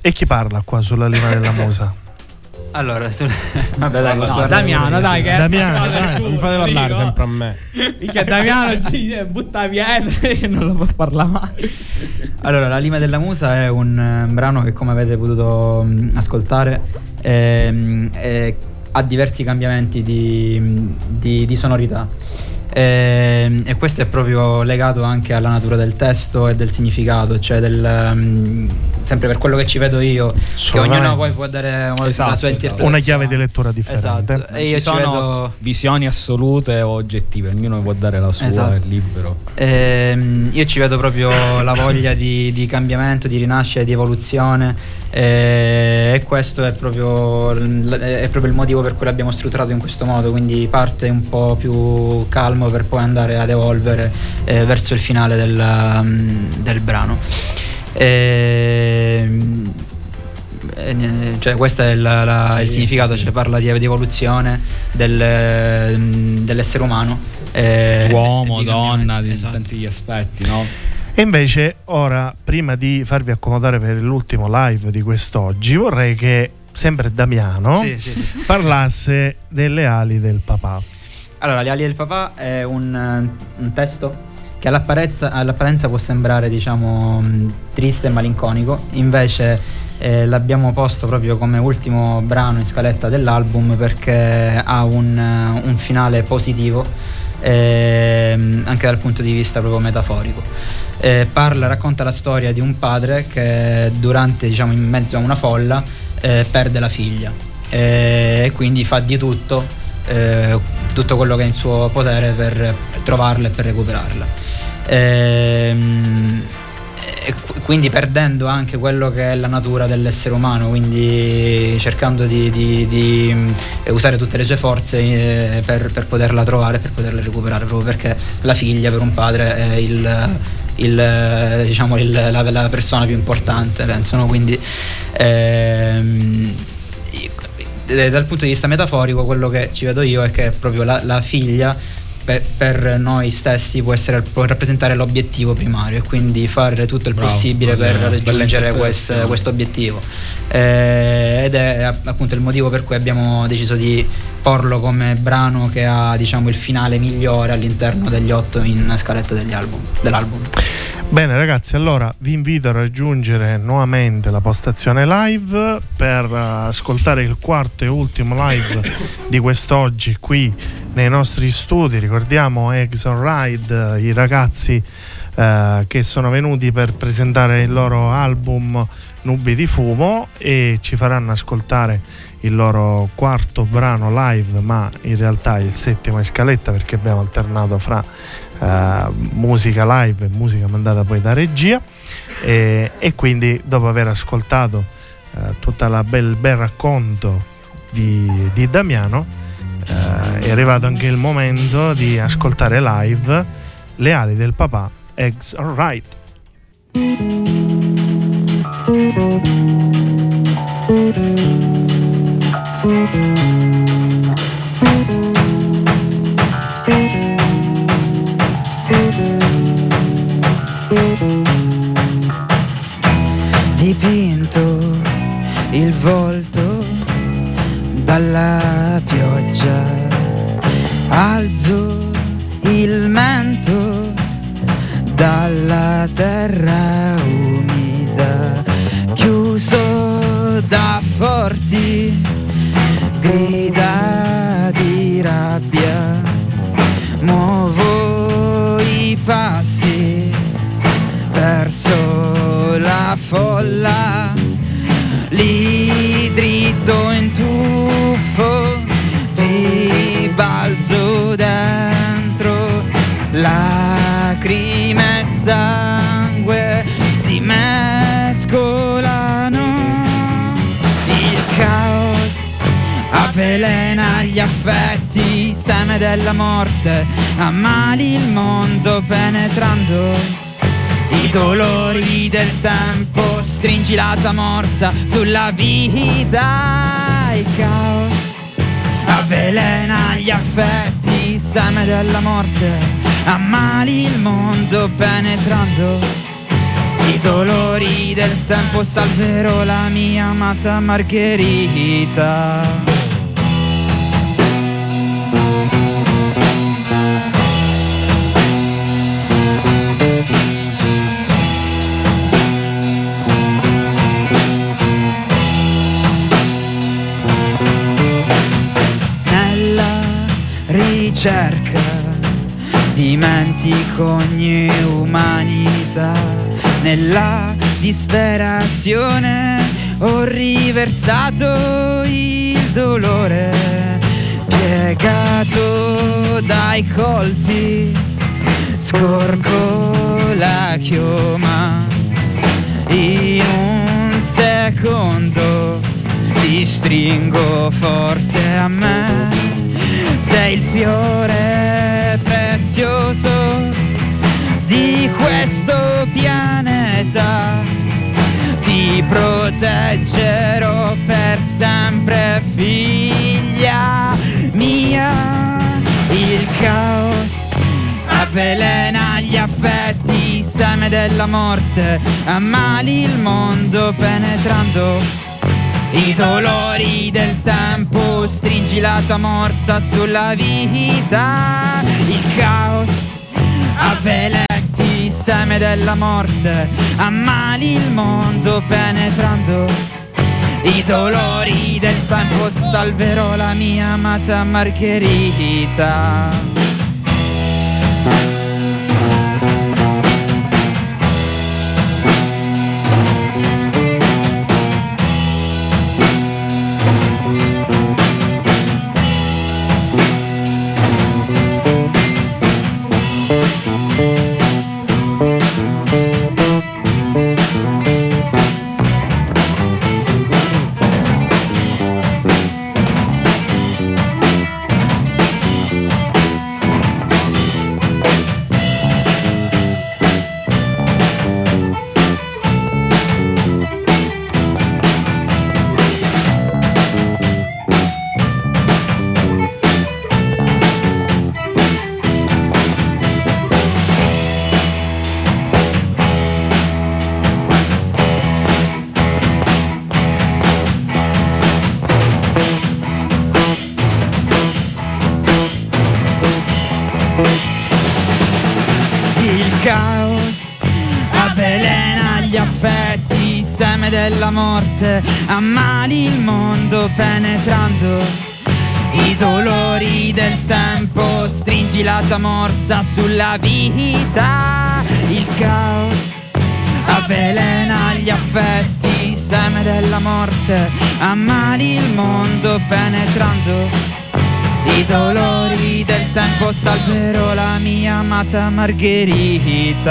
E 0.00 0.12
chi 0.12 0.24
parla 0.24 0.62
qua 0.64 0.80
sulla 0.80 1.08
lima 1.08 1.28
della 1.30 1.50
musa? 1.60 1.92
Allora, 2.74 3.10
su... 3.10 3.26
vabbè, 3.76 4.02
dai, 4.02 4.16
No, 4.16 4.24
parlare 4.24 4.48
Damiano, 4.48 5.00
dai, 5.00 5.22
che 5.22 5.36
Damiano, 5.36 5.84
è 5.84 5.90
dai, 5.90 6.16
tu, 6.16 6.30
mi 6.30 6.38
fate 6.38 6.56
parlare 6.58 6.94
sempre 6.94 7.22
a 7.22 7.26
me. 7.26 7.56
Che 7.98 8.24
Damiano 8.24 8.80
ci 8.88 9.18
butta 9.28 9.68
pietre 9.68 10.30
e 10.40 10.46
non 10.46 10.66
lo 10.66 10.74
può 10.74 10.86
parlare 10.94 11.28
mai. 11.28 11.70
Allora, 12.42 12.68
La 12.68 12.78
Lima 12.78 12.98
della 12.98 13.18
Musa 13.18 13.56
è 13.56 13.68
un 13.68 13.98
eh, 13.98 14.32
brano 14.32 14.62
che, 14.62 14.72
come 14.72 14.92
avete 14.92 15.16
potuto 15.16 15.82
mh, 15.84 16.10
ascoltare, 16.14 16.80
ehm, 17.20 18.10
è- 18.12 18.54
ha 18.94 19.02
diversi 19.02 19.42
cambiamenti 19.42 20.02
di, 20.02 20.94
di- 21.08 21.46
di 21.46 21.56
sonorità. 21.56 22.08
E, 22.74 23.62
e 23.64 23.76
questo 23.76 24.00
è 24.00 24.06
proprio 24.06 24.62
legato 24.62 25.02
anche 25.02 25.34
alla 25.34 25.50
natura 25.50 25.76
del 25.76 25.94
testo 25.94 26.48
e 26.48 26.56
del 26.56 26.70
significato, 26.70 27.38
cioè 27.38 27.60
del, 27.60 28.12
mm, 28.14 28.68
sempre 29.02 29.28
per 29.28 29.36
quello 29.36 29.56
che 29.56 29.66
ci 29.66 29.76
vedo 29.78 30.00
io, 30.00 30.32
che 30.70 30.78
ognuno 30.78 31.14
poi 31.16 31.32
può 31.32 31.46
dare 31.48 31.90
una- 31.90 32.08
Esatto, 32.08 32.30
la 32.30 32.36
sua 32.36 32.48
esatto. 32.48 32.48
interpretazione. 32.48 32.88
Una 32.88 32.98
chiave 32.98 33.26
di 33.26 33.36
lettura 33.36 33.72
differente. 33.72 34.06
Esatto. 34.06 34.54
E 34.54 34.68
io 34.68 34.80
sono 34.80 34.96
vedo 34.96 35.52
visioni 35.58 36.06
assolute 36.06 36.80
o 36.80 36.90
oggettive, 36.92 37.50
ognuno 37.50 37.80
può 37.82 37.92
dare 37.92 38.18
la 38.20 38.32
sua, 38.32 38.46
Esatto. 38.46 38.72
è 38.72 38.80
libero. 38.84 39.36
Ehm, 39.54 40.48
io 40.52 40.64
ci 40.64 40.78
vedo 40.78 40.96
proprio 40.96 41.30
la 41.62 41.74
voglia 41.74 42.14
di, 42.14 42.52
di 42.52 42.64
cambiamento, 42.66 43.28
di 43.28 43.36
rinascita, 43.36 43.82
di 43.84 43.92
evoluzione 43.92 44.74
e 45.14 46.22
questo 46.26 46.64
è 46.64 46.72
proprio, 46.72 47.50
è 47.52 48.28
proprio 48.30 48.46
il 48.50 48.52
motivo 48.56 48.80
per 48.80 48.94
cui 48.94 49.04
l'abbiamo 49.04 49.30
strutturato 49.30 49.70
in 49.70 49.78
questo 49.78 50.06
modo, 50.06 50.30
quindi 50.30 50.66
parte 50.70 51.08
un 51.10 51.28
po' 51.28 51.54
più 51.54 52.26
calmo 52.30 52.68
per 52.70 52.86
poi 52.86 53.00
andare 53.02 53.36
ad 53.38 53.50
evolvere 53.50 54.10
eh, 54.44 54.64
verso 54.64 54.94
il 54.94 55.00
finale 55.00 55.36
del, 55.36 55.58
um, 55.58 56.48
del 56.62 56.80
brano. 56.80 57.18
Ehm, 57.94 59.72
e 60.74 61.36
cioè, 61.38 61.54
questo 61.56 61.82
è 61.82 61.94
la- 61.94 62.24
la- 62.24 62.60
il 62.60 62.66
Sì, 62.68 62.74
significato, 62.74 63.14
sì. 63.16 63.24
cioè 63.24 63.32
parla 63.32 63.58
di, 63.58 63.70
di 63.78 63.84
evoluzione 63.84 64.60
del- 64.92 65.94
mm, 65.98 66.44
dell'essere 66.44 66.82
umano. 66.84 67.18
eh, 67.54 68.08
Uomo, 68.10 68.62
donna, 68.62 69.20
di 69.20 69.30
esatto. 69.30 69.52
tanti 69.52 69.84
aspetti, 69.84 70.46
no? 70.46 70.64
E 71.14 71.20
invece 71.20 71.76
ora, 71.86 72.34
prima 72.42 72.74
di 72.74 73.02
farvi 73.04 73.32
accomodare 73.32 73.78
per 73.78 73.96
l'ultimo 73.96 74.48
live 74.48 74.90
di 74.90 75.02
quest'oggi, 75.02 75.76
vorrei 75.76 76.14
che 76.14 76.50
sempre 76.72 77.12
Damiano 77.12 77.74
Sì, 77.74 77.98
sì, 77.98 78.12
sì, 78.14 78.38
parlasse 78.46 79.36
delle 79.48 79.84
ali 79.84 80.20
del 80.20 80.40
papà. 80.42 80.80
Allora, 81.38 81.60
Le 81.60 81.70
ali 81.70 81.82
del 81.82 81.94
papà 81.94 82.32
è 82.34 82.62
un, 82.62 83.28
un 83.58 83.72
testo 83.74 84.30
che 84.58 84.68
all'apparenza, 84.68 85.30
all'apparenza 85.32 85.88
può 85.88 85.98
sembrare, 85.98 86.48
diciamo, 86.48 87.20
mh, 87.20 87.52
triste 87.74 88.06
e 88.06 88.10
malinconico, 88.10 88.84
invece 88.92 89.60
eh, 89.98 90.24
l'abbiamo 90.24 90.72
posto 90.72 91.06
proprio 91.06 91.36
come 91.36 91.58
ultimo 91.58 92.22
brano 92.22 92.58
in 92.58 92.64
scaletta 92.64 93.08
dell'album 93.08 93.76
perché 93.76 94.62
ha 94.64 94.84
un, 94.84 95.60
un 95.62 95.76
finale 95.76 96.22
positivo, 96.22 96.86
ehm, 97.42 98.62
anche 98.66 98.86
dal 98.86 98.98
punto 98.98 99.22
di 99.22 99.32
vista 99.32 99.60
proprio 99.60 99.80
metaforico. 99.80 100.42
Eh, 100.98 101.26
parla, 101.30 101.66
racconta 101.66 102.04
la 102.04 102.12
storia 102.12 102.52
di 102.52 102.60
un 102.60 102.78
padre 102.78 103.26
che 103.26 103.90
durante, 103.98 104.46
diciamo, 104.46 104.72
in 104.72 104.88
mezzo 104.88 105.16
a 105.16 105.18
una 105.18 105.34
folla 105.34 105.82
eh, 106.20 106.46
perde 106.48 106.78
la 106.78 106.88
figlia 106.88 107.32
eh, 107.68 108.44
e 108.44 108.52
quindi 108.52 108.84
fa 108.84 109.00
di 109.00 109.16
tutto, 109.16 109.66
eh, 110.06 110.58
tutto 110.92 111.16
quello 111.16 111.36
che 111.36 111.42
è 111.42 111.46
in 111.46 111.54
suo 111.54 111.88
potere 111.92 112.32
per 112.32 112.74
trovarla 113.02 113.48
e 113.48 113.50
per 113.50 113.64
recuperarla. 113.64 114.26
Qu- 117.30 117.62
quindi 117.62 117.90
perdendo 117.90 118.46
anche 118.46 118.76
quello 118.78 119.10
che 119.10 119.32
è 119.32 119.34
la 119.36 119.46
natura 119.46 119.86
dell'essere 119.86 120.34
umano, 120.34 120.68
quindi 120.68 121.76
cercando 121.78 122.24
di, 122.24 122.50
di- 122.50 122.86
di, 122.86 123.54
usare 123.88 124.16
tutte 124.16 124.36
le 124.36 124.44
sue 124.44 124.56
forze 124.56 124.98
eh, 124.98 125.62
per, 125.64 125.92
per 125.92 126.06
poterla 126.06 126.42
trovare, 126.42 126.78
per 126.78 126.90
poterla 126.90 127.20
recuperare, 127.20 127.64
proprio 127.64 127.86
perché 127.92 128.16
la 128.42 128.54
figlia 128.54 128.90
per 128.90 129.00
un 129.00 129.14
padre 129.14 129.56
è 129.56 129.74
il, 129.74 130.38
il, 130.76 131.62
diciamo, 131.66 131.96
il- 131.98 132.10
la, 132.10 132.42
la 132.42 132.68
persona 132.68 133.04
più 133.04 133.14
importante, 133.14 133.84
penso, 133.84 134.16
no? 134.16 134.26
quindi 134.26 134.58
ehm, 135.12 136.54
eh, 137.86 138.10
dal 138.10 138.24
punto 138.24 138.44
di 138.44 138.50
vista 138.50 138.66
metaforico 138.66 139.24
quello 139.24 139.48
che 139.48 139.70
ci 139.72 139.84
vedo 139.84 140.02
io 140.02 140.22
è 140.22 140.30
che 140.30 140.50
proprio 140.50 140.82
la, 140.82 141.02
la 141.04 141.20
figlia 141.20 141.76
per, 142.24 142.42
per 142.56 142.98
noi 142.98 143.30
stessi 143.30 143.82
può, 143.82 143.92
essere, 143.92 144.22
può 144.22 144.44
rappresentare 144.44 144.94
l'obiettivo 144.94 145.52
primario 145.54 145.98
e 145.98 146.02
quindi 146.02 146.46
fare 146.46 146.86
tutto 146.86 147.08
il 147.08 147.14
Bravo, 147.14 147.30
possibile 147.30 147.76
per 147.76 147.96
raggiungere 147.96 148.72
questo 149.26 149.50
obiettivo. 149.50 150.00
Eh, 150.48 151.42
ed 151.44 151.54
è 151.54 151.82
app- 151.82 152.06
appunto 152.06 152.34
il 152.34 152.40
motivo 152.40 152.68
per 152.68 152.84
cui 152.84 152.94
abbiamo 152.94 153.46
deciso 153.46 153.74
di 153.74 154.06
porlo 154.42 154.80
come 154.80 155.14
brano 155.14 155.68
che 155.72 155.84
ha 155.84 156.16
diciamo 156.16 156.48
il 156.48 156.54
finale 156.54 156.98
migliore 156.98 157.52
all'interno 157.52 158.08
degli 158.08 158.30
otto 158.32 158.60
in 158.60 158.92
scaletta 158.96 159.34
degli 159.34 159.52
album, 159.52 159.80
dell'album 160.00 160.40
Bene 161.12 161.36
ragazzi, 161.36 161.76
allora 161.76 162.10
vi 162.20 162.32
invito 162.32 162.70
a 162.70 162.72
raggiungere 162.72 163.58
nuovamente 163.58 164.30
la 164.30 164.40
postazione 164.40 165.04
live 165.04 165.78
per 165.94 166.24
eh, 166.24 166.68
ascoltare 166.68 167.22
il 167.22 167.36
quarto 167.38 167.84
e 167.84 167.86
ultimo 167.86 168.34
live 168.48 168.80
di 169.28 169.38
quest'oggi 169.38 170.16
qui 170.18 170.50
nei 170.94 171.10
nostri 171.10 171.50
studi. 171.50 171.98
Ricordiamo 171.98 172.72
Exxon 172.72 173.22
Ride, 173.22 174.00
i 174.00 174.14
ragazzi 174.14 174.82
eh, 175.34 175.84
che 175.86 176.02
sono 176.02 176.30
venuti 176.30 176.72
per 176.72 176.94
presentare 176.94 177.60
il 177.60 177.72
loro 177.74 178.10
album 178.10 178.86
Nubi 179.20 179.54
di 179.54 179.66
Fumo 179.66 180.28
e 180.38 180.78
ci 180.80 180.96
faranno 180.96 181.32
ascoltare 181.32 182.00
il 182.40 182.54
loro 182.54 183.10
quarto 183.14 183.64
brano 183.64 184.10
live, 184.10 184.60
ma 184.60 184.90
in 185.02 185.16
realtà 185.16 185.58
il 185.58 185.74
settimo 185.74 186.16
in 186.16 186.24
scaletta 186.24 186.72
perché 186.72 186.94
abbiamo 186.94 187.20
alternato 187.20 187.78
fra 187.78 188.02
eh, 188.58 189.06
musica 189.32 189.84
live 190.02 190.28
musica 190.28 190.66
mandata 190.68 191.04
poi 191.04 191.20
da 191.20 191.32
regia. 191.32 191.80
E, 192.42 192.90
e 192.98 193.14
quindi 193.14 193.60
dopo 193.64 193.88
aver 193.88 194.08
ascoltato 194.08 194.84
eh, 195.34 195.54
tutto 195.60 195.84
il 195.84 196.36
bel 196.38 196.56
racconto 196.56 197.50
di, 197.90 198.50
di 198.52 198.68
Damiano 198.68 199.26
eh, 199.86 200.38
è 200.40 200.50
arrivato 200.50 200.86
anche 200.86 201.06
il 201.06 201.16
momento 201.16 201.94
di 201.94 202.18
ascoltare 202.18 202.80
live 202.80 203.46
le 203.96 204.12
ali 204.12 204.34
del 204.34 204.54
papà 204.54 204.90
Eggs 205.14 205.54
Alright 205.54 206.20
tua 284.20 284.32
morsa 284.32 284.92
sulla 285.06 285.52
vita, 285.52 287.30
il 287.34 287.46
caos 287.56 288.30
avvelena 289.06 290.16
gli 290.16 290.30
affetti, 290.30 291.38
seme 291.38 291.84
della 291.84 292.20
morte, 292.20 292.70
ammali 293.24 294.04
il 294.04 294.18
mondo 294.18 294.88
penetrando. 294.96 296.20
I 297.08 297.18
dolori 297.20 298.14
del 298.14 298.46
tempo 298.46 298.84
salverò 298.84 299.64
la 299.64 299.88
mia 299.88 300.26
amata 300.26 300.78
Margherita. 300.80 302.91
Dimentico 323.62 324.04
ogni 324.04 324.68
umanità 324.84 326.12
nella 326.82 327.54
disperazione 327.78 329.60
ho 329.98 330.24
riversato 330.24 332.02
il 332.04 332.58
dolore 332.72 334.00
piegato 334.48 336.40
dai 336.40 336.84
colpi. 336.88 337.96
Scorco 338.78 340.34
la 340.34 340.76
chioma 340.80 341.86
in 342.88 343.44
un 343.44 344.20
secondo. 344.32 345.80
Ti 346.40 346.66
stringo 346.66 347.70
forte 347.70 348.56
a 348.56 348.66
me 348.66 349.41
sei 350.32 350.54
il 350.54 350.62
fiore 350.62 352.18
prezioso 352.22 353.28
di 354.64 355.10
questo 355.18 356.06
pianeta. 356.10 357.62
Ti 358.62 359.04
proteggerò 359.06 360.96
per 361.04 361.38
sempre 361.54 362.42
figlia 362.54 364.16
mia. 364.52 365.10
Il 366.08 366.46
caos 366.60 367.30
avvelena 368.06 369.20
gli 369.20 369.36
affetti 369.36 370.42
seme 370.42 370.88
della 370.88 371.26
morte 371.26 372.00
ammali 372.24 373.02
il 373.02 373.18
mondo 373.18 373.92
penetrando 373.94 375.31
i 375.92 376.14
dolori 376.14 377.10
del 377.10 377.42
tempo 377.42 378.26
stringi 378.26 378.80
la 378.80 379.02
tua 379.06 379.18
morsa 379.18 379.80
sulla 379.80 380.34
vita. 380.34 381.82
Il 382.08 382.34
caos 382.36 382.88
avvelenti 383.76 385.10
seme 385.10 385.58
della 385.58 385.94
morte. 385.94 386.68
Ammali 386.96 387.74
il 387.74 387.90
mondo 387.90 388.62
penetrando. 388.66 389.66
I 390.62 390.82
dolori 390.84 391.78
del 391.80 392.06
tempo 392.06 392.50
salverò 392.70 393.36
la 393.36 393.52
mia 393.52 393.88
amata 393.88 394.44
Margherita 394.44 396.30
della 464.08 464.30
morte, 464.30 465.00
ammali 465.26 466.06
il 466.06 466.18
mondo 466.18 466.90
penetrando 466.96 468.00
i 468.92 469.14
dolori 469.14 470.12
del 470.12 470.44
tempo, 470.46 471.28
stringi 471.28 471.84
la 471.84 472.02
tua 472.08 472.18
morsa 472.18 472.82
sulla 472.82 473.36
vita. 473.38 474.82
Il 475.08 475.24
caos 475.38 475.96
avvelena 476.86 477.94
gli 477.94 478.10
affetti, 478.10 479.16
seme 479.16 479.62
della 479.62 480.00
morte, 480.00 480.68
ammali 480.98 481.76
il 481.76 481.88
mondo 481.94 482.60
penetrando 482.68 484.00
i 484.64 484.84
dolori 484.84 485.84
del 485.84 486.12
tempo 486.12 486.52
salverò 486.52 487.34
la 487.34 487.58
mia 487.58 487.98
amata 487.98 488.48
Margherita. 488.50 489.82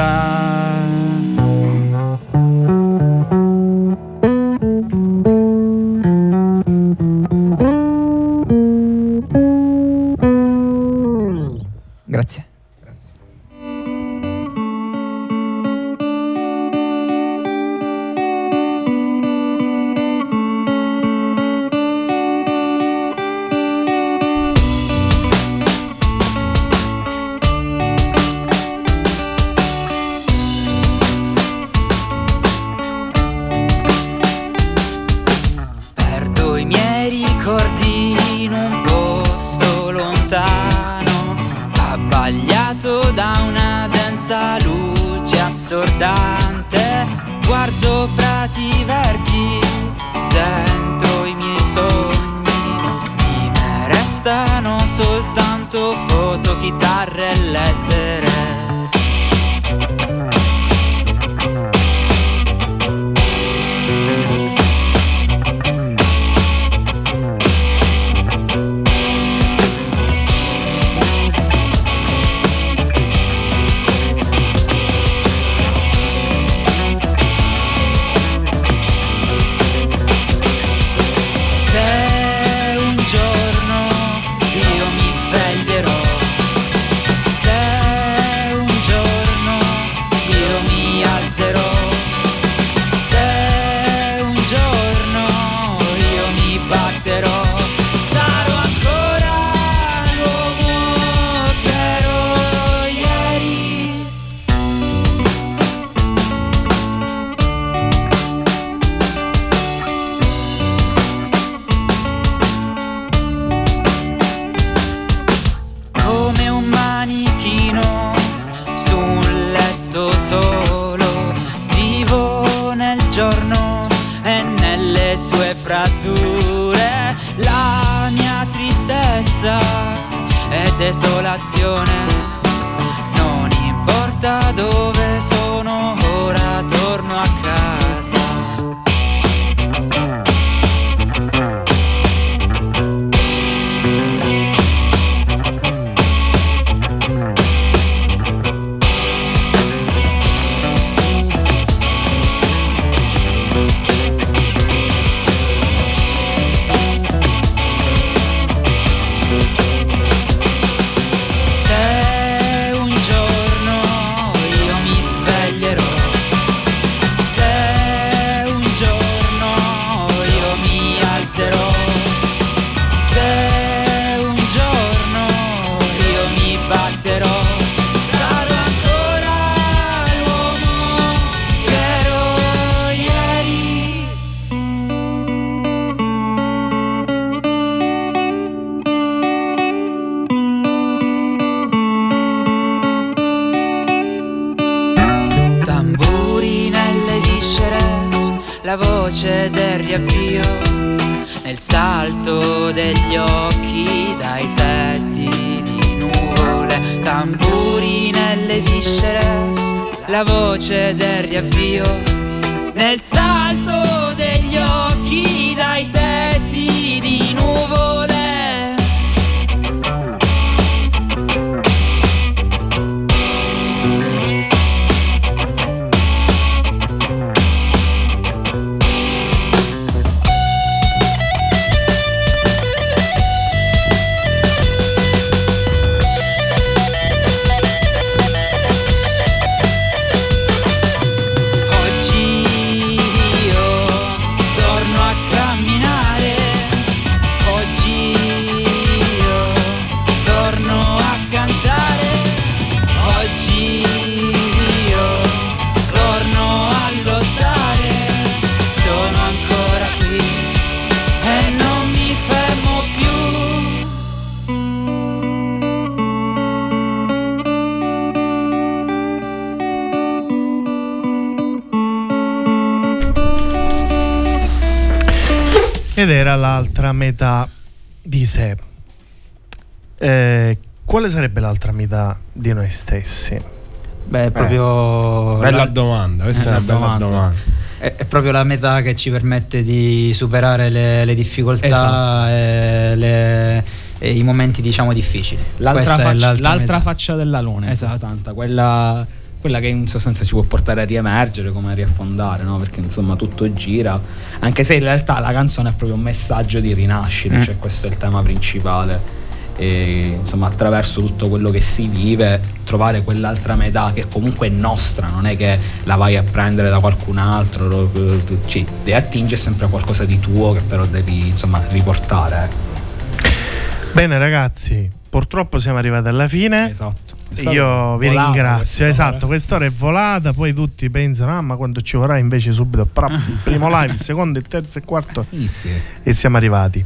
La 198.72 198.78
voce 198.78 199.50
del 199.50 199.80
riavvio, 199.80 200.42
nel 201.44 201.60
salto 201.60 202.72
degli 202.72 203.18
occhi 203.18 204.16
dai 204.18 204.50
tetti 204.54 205.62
di 205.62 205.96
nuvole, 205.98 207.00
tamburi 207.02 208.12
nelle 208.12 208.62
viscere, 208.62 209.26
la 210.06 210.24
voce 210.24 210.96
del 210.96 211.24
riavvio, 211.24 211.84
nel 212.74 213.02
salto 213.02 214.14
degli 214.14 214.56
occhi 214.56 215.41
era 276.22 276.36
l'altra 276.36 276.92
metà 276.94 277.48
di 278.02 278.26
sé. 278.26 278.56
Eh, 279.98 280.58
quale 280.86 281.10
sarebbe 281.10 281.40
l'altra 281.40 281.72
metà 281.72 282.18
di 282.32 282.54
noi 282.54 282.70
stessi? 282.70 283.40
Beh, 284.08 284.26
è 284.26 284.32
proprio. 284.32 285.38
Bella 285.38 285.58
la- 285.58 285.66
domanda, 285.68 286.24
questa 286.26 286.44
è 286.46 286.48
una 286.48 286.58
Eh, 286.58 286.62
bella 286.62 286.80
domanda. 286.80 287.06
domanda. 287.06 287.36
È, 287.78 287.94
è 287.96 288.06
proprio 288.06 288.32
la 288.32 288.44
metà 288.44 288.82
che 288.82 288.96
ci 288.96 289.10
permette 289.10 289.64
di 289.64 290.12
superare 290.14 290.70
le, 290.70 291.06
le 291.06 291.16
difficoltà 291.16 291.66
Esatto. 291.68 292.28
e, 292.28 292.96
le- 292.96 293.64
e 294.00 294.14
i 294.16 294.24
momenti, 294.24 294.62
diciamo, 294.62 294.94
difficili. 294.94 295.44
L'altra, 295.58 295.98
faccia, 295.98 296.14
l'altra 296.14 296.50
l'altra 296.50 296.80
faccia 296.82 297.16
della 297.16 297.40
luna, 297.42 297.66
in 297.66 297.72
Esatto. 297.72 297.92
sostanza, 297.92 298.34
quella, 298.34 299.06
quella 299.42 299.60
che 299.60 299.68
in 299.68 299.88
sostanza 299.88 300.24
ci 300.24 300.32
può 300.34 300.44
portare 300.44 300.82
a 300.82 300.86
riemergere, 300.86 301.52
come 301.52 301.72
a 301.72 301.76
riaffondare, 301.76 302.44
no? 302.44 302.56
Perché 302.58 302.80
insomma 302.80 303.16
tutto 303.18 303.52
gira. 303.54 304.00
Anche 304.40 304.64
se 304.64 304.76
in 304.76 304.82
realtà 304.84 305.20
la 305.20 305.32
canzone 305.34 305.70
è 305.70 305.74
proprio 305.74 305.96
un 305.98 306.04
messaggio 306.04 306.60
di 306.62 306.74
rinascita, 306.74 307.36
Mm. 307.38 307.42
cioè 307.42 307.58
questo 307.58 307.88
è 307.88 307.90
il 307.90 307.98
tema 307.98 308.22
principale. 308.22 309.20
E 309.58 310.18
insomma, 310.20 310.48
attraverso 310.48 311.02
tutto 311.02 311.28
quello 311.30 311.52
che 311.52 311.60
si 311.62 311.86
vive, 311.88 312.40
trovare 312.64 313.04
quell'altra 313.04 313.56
metà 313.56 313.92
che 313.94 314.08
comunque 314.10 314.48
è 314.48 314.50
nostra, 314.50 315.08
non 315.10 315.26
è 315.28 315.36
che 315.36 315.60
la 315.84 315.96
vai 315.98 316.16
a 316.16 316.24
prendere 316.24 316.70
da 316.70 316.80
qualcun 316.80 317.18
altro, 317.18 317.68
lo- 317.68 317.92
ci 318.48 318.66
ti 318.84 318.94
attinge 318.94 319.36
sempre 319.36 319.66
a 319.66 319.68
qualcosa 319.68 320.06
di 320.06 320.20
tuo 320.20 320.54
che 320.54 320.62
però 320.62 320.86
devi 320.86 321.28
insomma 321.28 321.62
riportare. 321.70 322.44
ecco. 322.46 322.70
Bene 323.94 324.18
ragazzi, 324.18 324.90
purtroppo 325.10 325.60
siamo 325.60 325.78
arrivati 325.78 326.08
alla 326.08 326.28
fine. 326.28 326.70
Esatto. 326.72 327.11
Io 327.52 327.98
vi 327.98 328.10
ringrazio, 328.10 328.58
quest'ora. 328.58 328.90
esatto, 328.90 329.28
quest'ora 329.28 329.66
è 329.66 329.72
volata, 329.72 330.34
poi 330.34 330.54
tutti 330.54 330.90
pensano, 330.90 331.36
ah 331.38 331.42
ma 331.42 331.56
quando 331.56 331.82
ci 331.82 331.96
vorrà 331.98 332.18
invece 332.18 332.52
subito, 332.52 332.86
però 332.86 333.08
il 333.10 333.40
primo 333.44 333.68
live, 333.70 333.94
il 333.94 334.00
secondo, 334.00 334.38
il 334.40 334.46
terzo 334.48 334.78
e 334.78 334.82
il 334.82 334.88
quarto 334.88 335.26
e 336.04 336.14
siamo 336.14 336.38
arrivati. 336.38 336.84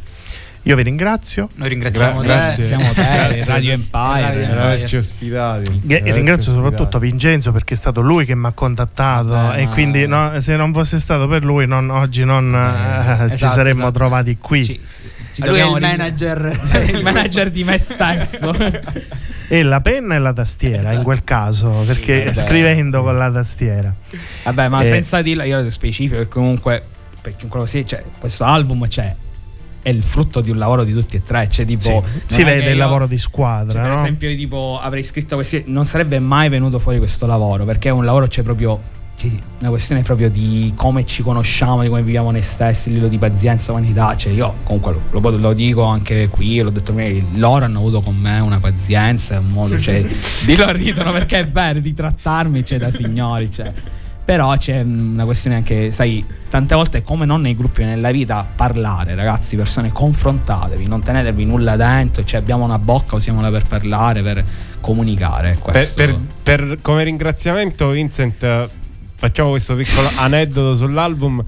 Io 0.62 0.74
vi 0.74 0.82
ringrazio, 0.82 1.48
Noi 1.54 1.68
ringraziamo 1.68 2.20
Gra- 2.22 2.52
te. 2.52 2.60
Siamo 2.62 2.92
te. 2.92 3.44
Radio 3.44 3.70
Empire. 3.72 4.46
Per 4.48 4.58
averci 4.58 4.96
ospitati. 4.96 5.80
e 5.86 6.12
ringrazio 6.12 6.52
soprattutto. 6.54 6.98
Vincenzo 6.98 7.52
perché 7.52 7.74
è 7.74 7.76
stato 7.76 8.00
lui 8.00 8.24
che 8.24 8.34
mi 8.34 8.46
ha 8.46 8.52
contattato 8.52 9.28
Vabbè, 9.28 9.60
e 9.60 9.64
ma- 9.66 9.70
quindi 9.70 10.06
no, 10.08 10.40
se 10.40 10.56
non 10.56 10.72
fosse 10.72 10.98
stato 10.98 11.28
per 11.28 11.44
lui 11.44 11.68
non- 11.68 11.88
oggi 11.90 12.24
non 12.24 12.52
eh, 12.52 13.28
ci 13.28 13.34
esatto, 13.34 13.52
saremmo 13.52 13.82
esatto. 13.82 13.92
trovati 13.92 14.38
qui. 14.40 14.64
Ci- 14.64 14.80
ci 15.34 15.46
Lui 15.46 15.58
è 15.60 15.64
il 15.66 15.72
ring- 15.76 15.80
manager. 15.80 16.60
il 16.92 17.02
manager 17.02 17.50
di 17.50 17.62
me 17.62 17.78
stesso. 17.78 18.52
E 19.48 19.62
la 19.62 19.80
penna 19.80 20.14
e 20.14 20.18
la 20.18 20.32
tastiera 20.32 20.92
in 20.92 21.02
quel 21.02 21.22
caso, 21.22 21.70
perché 21.86 22.24
vabbè. 22.24 22.34
scrivendo 22.34 23.02
con 23.02 23.16
la 23.16 23.30
tastiera. 23.30 23.94
Vabbè, 24.44 24.68
ma 24.68 24.82
Eh. 24.82 24.86
senza 24.86 25.22
dirla, 25.22 25.44
io 25.44 25.60
lo 25.62 25.70
specifico 25.70 26.16
perché 26.16 26.32
comunque 26.32 26.82
per 27.20 27.36
chiunque 27.36 27.60
lo 27.60 27.66
sia, 27.66 27.84
cioè, 27.84 28.02
questo 28.18 28.44
album 28.44 28.88
cioè, 28.88 29.14
è 29.82 29.88
il 29.90 30.02
frutto 30.02 30.40
di 30.40 30.50
un 30.50 30.58
lavoro 30.58 30.82
di 30.82 30.92
tutti 30.92 31.16
e 31.16 31.22
tre. 31.22 31.48
Cioè, 31.48 31.64
tipo, 31.64 32.02
Sì, 32.26 32.36
si 32.36 32.42
vede 32.44 32.62
che 32.62 32.70
il 32.70 32.76
io- 32.76 32.82
lavoro 32.82 33.06
di 33.06 33.16
cioè, 33.18 33.28
squadra, 33.28 33.80
per 33.82 33.90
no? 33.90 33.96
esempio, 33.96 34.28
io 34.28 34.36
tipo 34.36 34.78
avrei 34.82 35.02
scritto 35.04 35.36
questi. 35.36 35.62
Non 35.66 35.84
sarebbe 35.86 36.18
mai 36.18 36.48
venuto 36.48 36.78
fuori 36.80 36.98
questo 36.98 37.26
lavoro 37.26 37.64
perché 37.64 37.88
è 37.88 37.92
un 37.92 38.04
lavoro, 38.04 38.26
c'è 38.26 38.42
proprio. 38.42 38.94
C'è 39.16 39.28
una 39.60 39.70
questione 39.70 40.02
proprio 40.02 40.28
di 40.30 40.72
come 40.76 41.04
ci 41.06 41.22
conosciamo, 41.22 41.82
di 41.82 41.88
come 41.88 42.02
viviamo 42.02 42.30
noi 42.30 42.42
stessi, 42.42 42.90
livello 42.90 43.08
di 43.08 43.16
pazienza, 43.18 43.72
umanità. 43.72 44.14
Cioè, 44.16 44.32
io 44.32 44.54
comunque 44.64 44.92
lo, 45.10 45.20
lo- 45.20 45.36
lo 45.36 45.52
dico 45.54 45.84
anche 45.84 46.28
qui, 46.28 46.60
l'ho 46.60 46.70
detto 46.70 46.92
prima, 46.92 47.24
loro 47.34 47.64
hanno 47.64 47.78
avuto 47.78 48.00
con 48.02 48.14
me 48.16 48.38
una 48.40 48.60
pazienza, 48.60 49.38
un 49.38 49.46
modo, 49.48 49.78
cioè, 49.80 50.04
di 50.44 50.54
loro 50.56 50.72
ridono 50.72 51.12
perché 51.12 51.38
è 51.40 51.48
vero, 51.48 51.78
di 51.80 51.94
trattarmi, 51.94 52.64
cioè, 52.64 52.78
da 52.78 52.90
signori, 52.90 53.50
cioè. 53.50 53.72
Però 54.26 54.56
c'è 54.56 54.80
una 54.82 55.24
questione 55.24 55.54
anche, 55.54 55.92
sai, 55.92 56.24
tante 56.50 56.74
volte 56.74 57.04
come 57.04 57.24
non 57.24 57.40
nei 57.42 57.54
gruppi 57.56 57.84
nella 57.84 58.10
vita, 58.10 58.44
parlare, 58.56 59.14
ragazzi, 59.14 59.54
persone, 59.54 59.92
confrontatevi, 59.92 60.88
non 60.88 61.00
tenetevi 61.00 61.44
nulla 61.44 61.76
dentro, 61.76 62.24
cioè 62.24 62.40
abbiamo 62.40 62.64
una 62.64 62.78
bocca, 62.80 63.14
usiamola 63.14 63.50
per 63.50 63.66
parlare, 63.66 64.22
per 64.22 64.44
comunicare. 64.80 65.56
Per, 65.62 65.92
per- 65.94 66.18
per- 66.42 66.78
come 66.82 67.04
ringraziamento, 67.04 67.88
Vincent, 67.90 68.68
facciamo 69.16 69.50
questo 69.50 69.74
piccolo 69.74 70.08
aneddoto 70.18 70.74
sull'album 70.76 71.44